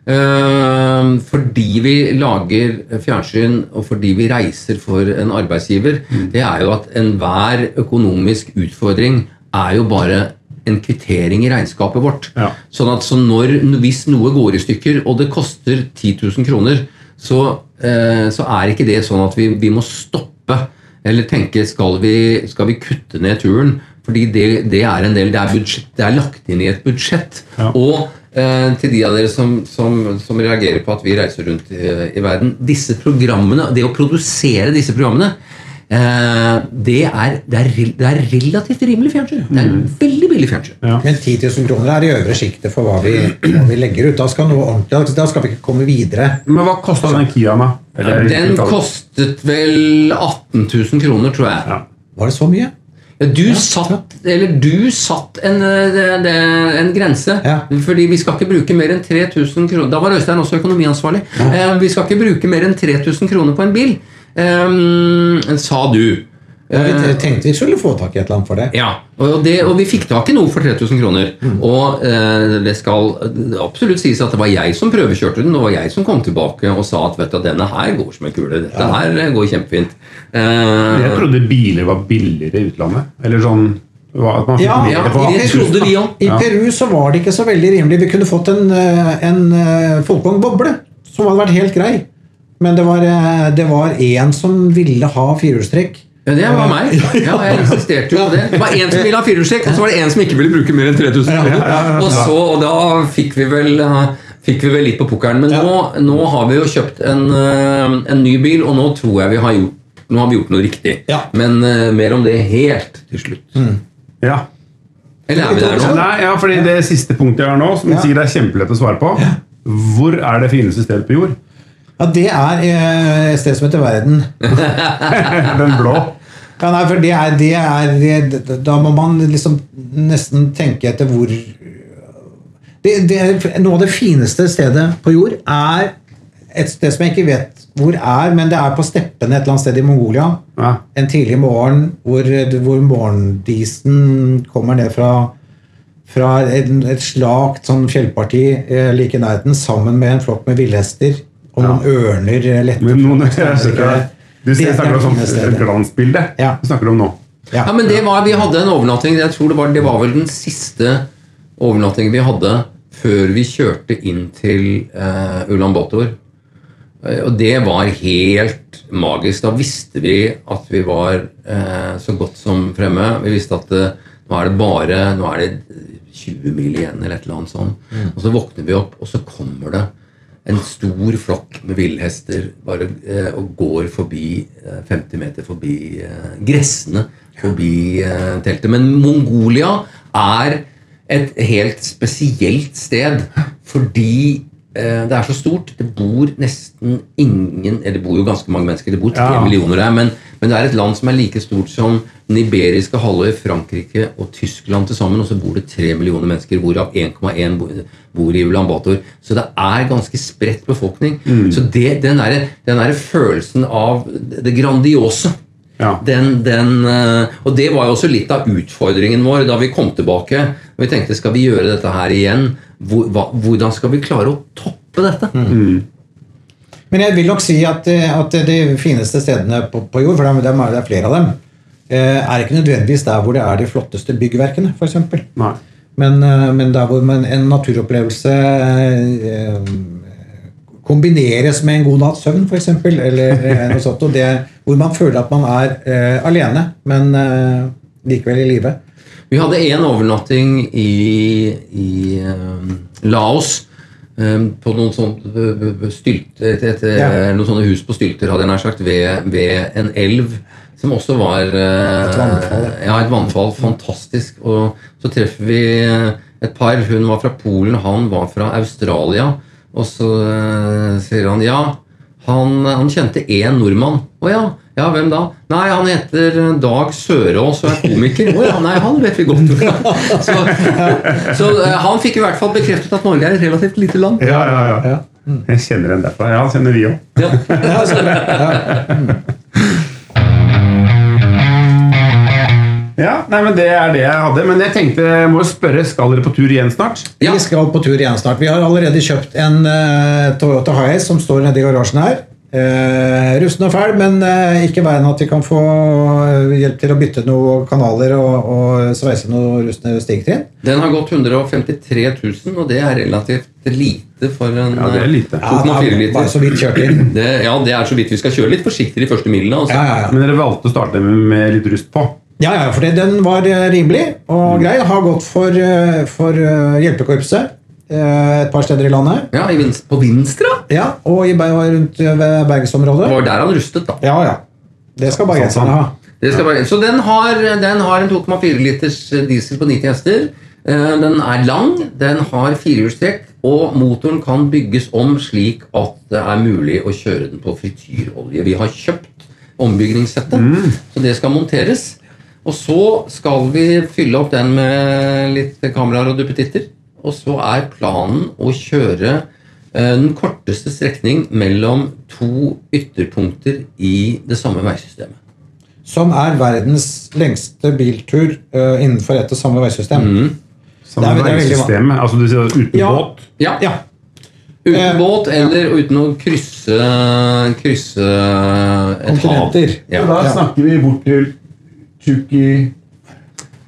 [0.08, 6.32] eh, fordi vi lager fjernsyn og fordi vi reiser for en arbeidsgiver, Mm.
[6.32, 10.32] det er jo at enhver økonomisk utfordring er jo bare
[10.68, 12.32] en kvittering i regnskapet vårt.
[12.36, 12.52] Ja.
[12.74, 16.88] Sånn at så når, hvis noe går i stykker, og det koster 10 000 kroner,
[17.18, 20.58] så, uh, så er ikke det sånn at vi, vi må stoppe
[21.06, 22.16] eller tenke skal vi,
[22.50, 23.76] skal vi kutte ned turen?
[24.06, 26.84] Fordi det, det er en del, det er, budsjett, det er lagt inn i et
[26.86, 27.44] budsjett.
[27.58, 27.72] Ja.
[27.78, 31.82] Og til de av dere som, som, som reagerer på at vi reiser rundt i,
[32.12, 35.30] i verden Disse programmene, det å produsere disse programmene
[35.88, 39.46] eh, det, er, det, er, det er relativt rimelig fjernsyn.
[39.50, 39.72] Det er
[40.02, 40.78] veldig billig fjernsyn.
[40.82, 41.00] Ja.
[41.06, 43.16] Men 10 000 kroner er i øvre sjiktet for hva vi,
[43.46, 44.20] hva vi legger ut.
[44.20, 46.32] Da skal, noe ordentlig, da skal vi ikke komme videre.
[46.50, 48.16] Men hva kosta den Kiaen, da?
[48.28, 51.68] Den kostet vel 18 000 kroner, tror jeg.
[51.72, 51.84] ja.
[52.16, 52.72] Var det så mye?
[53.16, 57.38] Du satt, eller du satt en, eh, en grense.
[57.46, 57.62] Ja.
[57.86, 59.90] Fordi vi skal ikke bruke mer enn 3000 kroner.
[59.90, 61.22] Da var Øystein også økonomiansvarlig.
[61.40, 61.78] Ja.
[61.80, 63.98] vi skal ikke bruke mer enn 3000 kroner på en bil,
[64.36, 66.26] eh, sa du.
[66.66, 68.72] Ja, vi Eh, tenkte vi skulle få tak i et eller annet for det.
[68.74, 68.88] ja,
[69.20, 71.28] og, det, og vi fikk tak i noe for 3000 kroner.
[71.62, 73.12] Og eh, det skal
[73.62, 76.24] absolutt sies at det var jeg som prøvekjørte den, og det var jeg som kom
[76.26, 78.64] tilbake og sa at vet du, denne her går som en kule.
[78.66, 79.94] Dette her eh, går kjempefint.
[80.34, 83.12] Eh, Jeg trodde biler var billigere i utlandet.
[83.24, 83.68] Eller sånn
[84.16, 85.04] at man fikk Ja, ja,
[85.38, 86.18] det trodde vi òg.
[86.24, 88.00] I Peru så var det ikke så veldig rimelig.
[88.08, 90.80] Vi kunne fått en, eh, en Folkong boble,
[91.14, 91.94] som hadde vært helt grei.
[92.60, 96.02] Men det var, én en som ville ha firehjulstrekk.
[96.26, 96.94] Ja, det var meg.
[97.22, 98.46] Ja, jeg insisterte jo på det.
[98.56, 100.54] Det var en som ville ha firehjulstrekk, og så var det en som ikke ville
[100.56, 102.00] bruke mer enn 3000 kroner.
[102.00, 102.72] Og, så, og da
[103.14, 104.00] fikk vi vel eh,
[104.46, 105.40] Fikk vi vel litt på pukkelen.
[105.42, 109.24] Men nå, nå har vi jo kjøpt en, eh, en ny bil, og nå tror
[109.24, 110.94] jeg vi har gjort, nå har vi gjort noe riktig.
[111.10, 111.24] Ja.
[111.34, 113.58] Men uh, mer om det helt til slutt.
[114.22, 114.44] Ja.
[115.26, 115.96] Eller er vi der nå?
[115.98, 117.98] Nei, ja, fordi Det siste punktet jeg har nå, som Ja.
[118.04, 119.16] sikkert er kjempelett å svare på
[119.98, 121.34] Hvor er det fineste stedet på jord?
[121.98, 124.20] Ja, det er eh, et sted som heter Verden.
[125.62, 125.96] Den blå.
[126.62, 129.58] Ja, nei, for det er, det er det, Da må man liksom
[129.96, 133.20] nesten tenke etter hvor det, det
[133.60, 135.94] Noe av det fineste stedet på jord er
[136.56, 139.52] et sted som jeg ikke vet hvor er, men det er på steppene et eller
[139.58, 140.30] annet sted i Mongolia.
[140.56, 140.70] Ja.
[140.96, 142.24] En tidlig morgen hvor,
[142.64, 145.10] hvor morgendisen kommer ned fra,
[146.08, 150.56] fra et, et slakt sånn fjellparti eh, like i nærheten, sammen med en flokk med
[150.62, 151.18] villhester
[151.56, 154.00] og noen ørner eh, lette noen, fra-
[154.46, 156.22] du Det er snakker om sånn glansbilde.
[156.38, 156.56] Ja.
[156.62, 157.08] Du snakker om nå.
[157.54, 159.18] Ja, men det var, Vi hadde en overnatting.
[159.18, 161.08] Jeg tror det var, det var vel den siste
[161.62, 162.54] overnattingen vi hadde
[162.96, 164.62] før vi kjørte inn til
[164.94, 166.14] uh, Ulan Bator.
[167.04, 169.46] Eh, Og det var helt magisk.
[169.46, 173.16] Da visste vi at vi var uh, så godt som fremme.
[173.26, 173.92] Vi visste at uh,
[174.26, 175.52] nå er det bare nå er det
[176.16, 177.94] 20 mil igjen, eller et eller annet sånt.
[178.16, 179.84] Og så våkner vi opp, og så kommer det
[180.46, 184.26] en stor flokk med villhester bare, eh, og går forbi
[184.62, 187.08] eh, 50 meter forbi eh, gressene
[187.42, 188.70] forbi eh, teltet.
[188.70, 189.72] Men Mongolia
[190.16, 190.60] er
[191.10, 193.24] et helt spesielt sted
[193.66, 194.46] fordi
[194.78, 195.74] eh, det er så stort.
[195.80, 199.42] Det bor nesten ingen Eller det bor jo ganske mange mennesker, det bor tre Ja.
[199.44, 199.92] millioner der.
[199.98, 200.12] Men,
[200.46, 201.96] men det er et land som er like stort som
[202.30, 205.24] den iberiske halvøy, Frankrike og Tyskland til sammen.
[205.24, 207.56] Og så bor det tre millioner mennesker, hvorav 1,1
[208.14, 209.00] bor i Ulan Bator.
[209.26, 211.18] Så det er ganske spredt befolkning.
[211.54, 214.06] Så det, den, der, følelsen av
[214.46, 215.34] det grandiose
[215.76, 215.98] Ja.
[216.06, 219.90] den, den, eh, og det var jo også litt av utfordringen vår da vi kom
[219.92, 220.40] tilbake.
[220.78, 222.46] og Vi tenkte skal vi gjøre dette her igjen?
[222.80, 225.34] Hvordan skal vi klare å toppe dette?
[226.94, 230.42] Men jeg vil nok si at, eh, at de fineste stedene på, på jord, for
[230.42, 231.32] det er, er flere av dem,
[231.90, 234.98] eh, er ikke nødvendigvis der hvor det er de flotteste byggverkene, f.eks.
[235.98, 238.34] Men, eh, men der hvor man, en naturopplevelse
[239.34, 239.60] eh,
[240.86, 244.28] kombineres med en god natts søvn, f.eks., eller noe sånt, og det,
[244.64, 247.08] hvor man føler at man er alene, men
[248.06, 248.76] likevel i live.
[249.34, 250.92] Vi hadde én overnatting i,
[251.74, 251.90] i
[253.10, 253.64] Laos.
[254.18, 257.10] Eh, på noen sånne stylter, et, et, Ja.
[257.36, 260.38] noen sånne hus på stylter, hadde jeg nær sagt, ved, ved en elv.
[260.76, 262.98] Som også var eh, Et vannfall, ja.
[263.00, 263.52] Et vannfall.
[263.58, 264.42] Fantastisk.
[264.44, 266.12] Og så treffer vi eh,
[266.44, 266.76] et par.
[266.90, 269.32] Hun var fra Polen, han var fra Australia.
[269.76, 271.62] Og så eh, sier han ja,
[272.26, 274.00] han, han kjente én nordmann.
[274.22, 274.44] Å ja,
[274.76, 275.22] ja, hvem da?
[275.54, 278.32] Nei, han heter Dag Sørås og er komiker.
[278.36, 279.54] Å ja, nei, han vet vi godt.
[280.28, 280.36] så
[281.38, 284.24] så eh, han fikk i hvert fall bekreftet at Norge er et relativt lite land.
[284.26, 284.80] Ja, ja, ja.
[284.96, 284.98] Ja.
[285.50, 286.34] Jeg kjenner den derfra.
[286.36, 286.96] Ja, kjenner vi òg.
[287.18, 287.30] Ja.
[292.98, 293.06] Ja, ja.
[293.06, 294.46] Ja, nei, men Det er det jeg hadde.
[294.48, 297.02] Men jeg tenkte, jeg må spørre, skal dere på tur igjen snart?
[297.24, 297.34] Ja.
[297.36, 298.40] Vi skal på tur igjen snart.
[298.40, 302.24] Vi har allerede kjøpt en uh, Toyota Hiace som står nede i garasjen her.
[302.56, 305.60] Uh, rusten og fæl, men uh, ikke verre enn at vi kan få
[306.56, 310.46] hjelp til å bytte noen kanaler og, og sveise noen rustne stigtrinn.
[310.64, 315.12] Den har gått 153 000, og det er relativt lite for en Ja, det er
[315.12, 315.36] lite.
[315.36, 316.30] eh, 2,4 bare liter.
[316.32, 317.10] så vidt kjørt inn.
[317.18, 319.66] Det, ja, det er så vidt vi skal kjøre litt forsiktig de første milene.
[319.66, 319.76] Altså.
[319.76, 320.14] Ja, ja, ja.
[320.16, 322.06] Men dere valgte å starte med, med litt rust på.
[322.44, 324.76] Ja, ja, for den var eh, rimelig og grei.
[324.84, 327.54] Har gått for, eh, for eh, hjelpekorpset
[327.86, 329.28] et par steder i landet.
[329.36, 330.64] Ja, i vinst, på Vinstra?
[330.74, 333.12] Ja, Og i, rundt Det Bergensområdet.
[333.12, 333.94] var der han rustet, da.
[334.02, 334.34] Ja, ja.
[334.98, 335.84] Det skal bergenserne ha.
[336.20, 338.98] Det skal bare, så den har, den har en 2,4 liters
[339.30, 340.26] diesel på 90 hester.
[340.66, 346.42] Den er lang, den har firehjulstrekk, og motoren kan bygges om slik at det er
[346.42, 348.48] mulig å kjøre den på frityrolje.
[348.50, 349.30] Vi har kjøpt
[349.62, 351.86] ombygningssettet, så det skal monteres.
[352.46, 352.80] Og så
[353.10, 356.68] skal vi fylle opp den med litt kameraer og duppetitter.
[357.06, 359.12] Og så er planen å kjøre
[359.74, 365.18] eh, den korteste strekning mellom to ytterpunkter i det samme veisystemet.
[365.86, 370.32] Som er verdens lengste biltur uh, innenfor ett og samme veisystem.
[370.82, 372.00] Samme Det er- veisystemet.
[372.02, 372.90] Altså du sier uten Ja.
[372.90, 373.22] båt.
[373.40, 373.74] Ja, Ja.
[374.66, 376.78] Uten Eh, båt eller uten å krysse,
[377.62, 379.54] krysse et hav.
[379.94, 380.06] Ja.
[380.10, 381.34] Da snakker vi bort til
[382.06, 382.72] Tjuki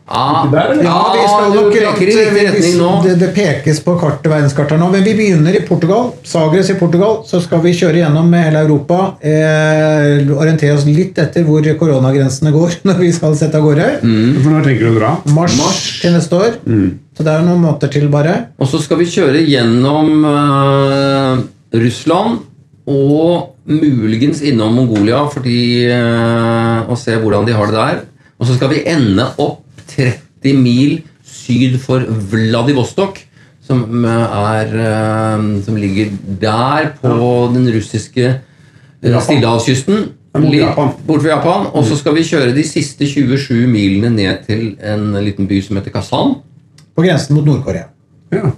[0.08, 2.92] Ah, der, ja, Ja, vi skal nok i rett- riktig retning nå.
[3.04, 6.14] Det, det pekes på kartet, verdenskartet nå, men vi begynner i Portugal.
[6.24, 7.18] Sagres i Portugal.
[7.28, 9.18] Så skal vi kjøre gjennom hele Europa.
[9.20, 13.90] Eh, orientere oss litt etter hvor koronagrensene går når vi skal sette av gårde.
[14.00, 15.12] For når tenker du å dra?
[15.36, 15.60] Mars,
[16.00, 16.56] til neste år.
[16.64, 18.38] Så det er noen måneder til, bare.
[18.64, 21.44] Og så skal vi kjøre gjennom uh,
[21.76, 22.46] Russland
[22.88, 25.60] og muligens innom Mongolia fordi,
[25.92, 28.06] uh, og se hvordan de har det der.
[28.38, 29.64] Og så skal vi ende opp
[29.94, 33.20] 30 mil syd for Vladivostok,
[33.68, 40.14] som, er, eh, som ligger der på den russiske eh, stillehavskysten.
[40.38, 41.68] Bort fra Japan.
[41.74, 45.80] Og så skal vi kjøre de siste 27 milene ned til en liten by som
[45.80, 46.38] heter Kazan.
[46.96, 47.90] På grensen mot Nord-Korea.
[48.32, 48.52] Ja.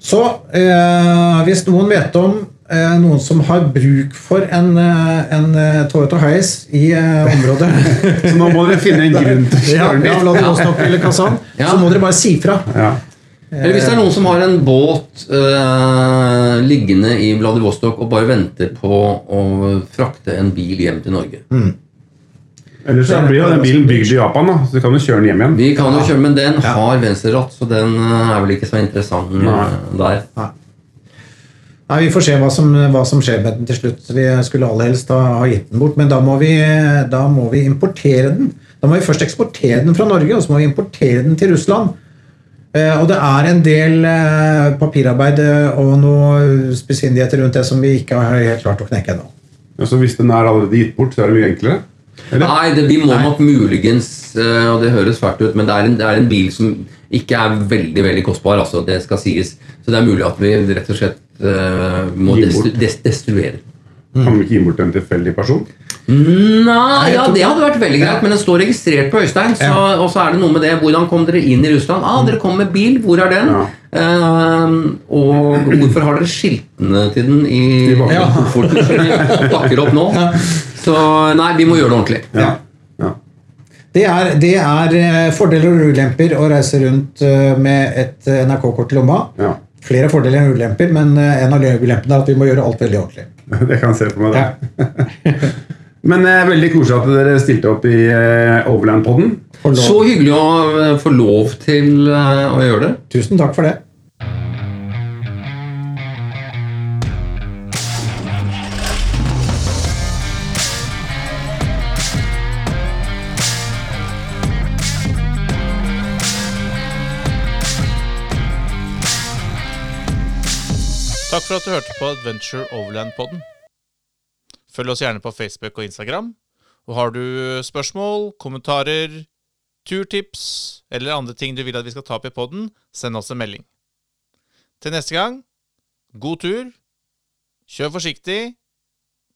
[0.00, 0.22] Så
[0.54, 2.38] eh, hvis noen vet om
[2.98, 7.68] noen som har bruk for en, eh, en eh, Toyota Hiace i eh, området
[8.24, 10.02] Så nå må dere finne en grunn til å ja, kjøre den
[10.96, 11.06] dit.
[11.14, 12.58] Så må dere bare si fra.
[12.74, 12.90] Ja.
[13.54, 18.26] Eller hvis det er noen som har en båt eh, liggende i Vladivostok og bare
[18.32, 19.42] venter på å
[19.94, 21.44] frakte en bil hjem til Norge.
[22.86, 25.22] Ellers så blir jo den bilen bygd i Japan, da, så du kan jo kjøre
[25.22, 25.56] den hjem igjen.
[25.58, 28.78] Vi kan jo kjøre, men den har venstreratt, så den eh, er vel ikke så
[28.82, 29.66] interessant eh, Nei.
[29.98, 30.22] der.
[30.38, 30.50] Nei,
[31.86, 34.08] Vi får se hva som, hva som skjer med den til slutt.
[34.10, 36.56] Vi skulle aller helst ha, ha gitt den bort, men da må, vi,
[37.12, 38.50] da må vi importere den.
[38.82, 41.54] Da må vi først eksportere den fra Norge, og så må vi importere den til
[41.54, 41.94] Russland.
[42.76, 47.80] Eh, og det er en del eh, papirarbeid eh, og noe spissfindigheter rundt det som
[47.82, 49.28] vi ikke har helt klart å knekke ennå.
[49.86, 51.78] Så hvis den er allerede gitt bort, så er det mye enklere.
[52.32, 52.48] Eller?
[52.48, 54.08] Nei, det, vi må nok muligens
[54.40, 56.70] Og det høres fælt ut, men det er, en, det er en bil som
[57.14, 58.58] ikke er veldig veldig kostbar.
[58.62, 59.52] Altså, det skal sies.
[59.84, 63.60] Så det er mulig at vi rett og slett må destru des destruere.
[64.16, 65.66] Kan du ikke gi bort en tilfeldig person?
[66.06, 69.56] Nei, ja, det hadde vært veldig greit, men den står registrert på Øystein.
[69.58, 70.76] Så, Og så er det noe med det.
[70.78, 72.06] Hvordan kom dere inn i Russland?
[72.06, 73.00] Ah, Dere kom med bil.
[73.02, 73.50] Hvor er den?
[73.50, 73.64] Ja.
[73.96, 74.74] Uh,
[75.08, 79.02] og hvorfor har dere skiltene til den i, I kofferten som
[79.42, 80.06] vi pakker opp nå?
[80.84, 80.94] Så
[81.38, 82.22] nei, vi må gjøre det ordentlig.
[82.36, 82.50] Ja.
[83.02, 83.12] ja.
[83.96, 88.42] Det er, det er eh, fordeler og ulemper å reise rundt eh, med et eh,
[88.46, 89.22] NRK-kort i lomma.
[89.40, 89.54] Ja.
[89.86, 92.82] Flere fordeler enn ulemper, men eh, en av ulempene er at vi må gjøre alt
[92.86, 93.26] veldig ordentlig.
[93.70, 94.36] Det kan jeg se for meg.
[94.36, 95.42] det.
[96.06, 99.32] Men eh, veldig koselig at dere stilte opp i eh, Overland-podden.
[99.74, 100.44] Så hyggelig å
[100.84, 102.92] eh, få lov til eh, å gjøre det.
[103.16, 103.72] Tusen takk for det.
[121.36, 123.42] Takk for at du hørte på Adventure Overland-podden.
[124.72, 126.30] Følg oss gjerne på Facebook og Instagram.
[126.88, 127.20] Og har du
[127.60, 129.12] spørsmål, kommentarer,
[129.84, 130.46] turtips
[130.88, 133.36] eller andre ting du vil at vi skal ta opp i podden, send oss en
[133.42, 133.66] melding.
[134.80, 135.42] Til neste gang,
[136.16, 136.70] god tur,
[137.68, 138.54] kjør forsiktig,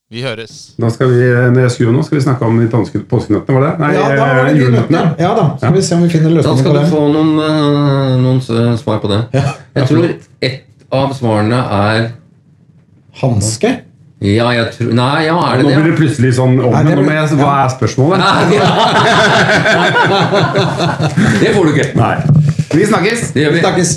[0.09, 0.57] vi høres.
[0.81, 1.21] Da skal vi,
[1.53, 3.75] når jeg skrur nå, skal vi snakke om de danske påskenøttene, var det?
[3.85, 5.05] Nei, Ja, da var eh, det de julenøttene.
[5.05, 5.29] nøttene.
[5.29, 8.43] Ja da, skal vi se om vi finner Da skal du få noen, eh, noen
[8.81, 9.23] svar på det.
[9.37, 12.09] Jeg tror ett av svarene er
[13.21, 13.71] Hanske?
[14.21, 15.91] Ja, jeg tror Nei, ja, er Nå det Nå blir det?
[15.91, 18.21] det plutselig sånn om, Nei, det blir- jeg, Hva er spørsmålet?
[21.41, 21.89] Det får du ikke.
[21.97, 22.17] Nei.
[22.77, 23.31] Vi snakkes!
[23.35, 23.61] Det gjør vi.
[23.65, 23.91] Snakkes.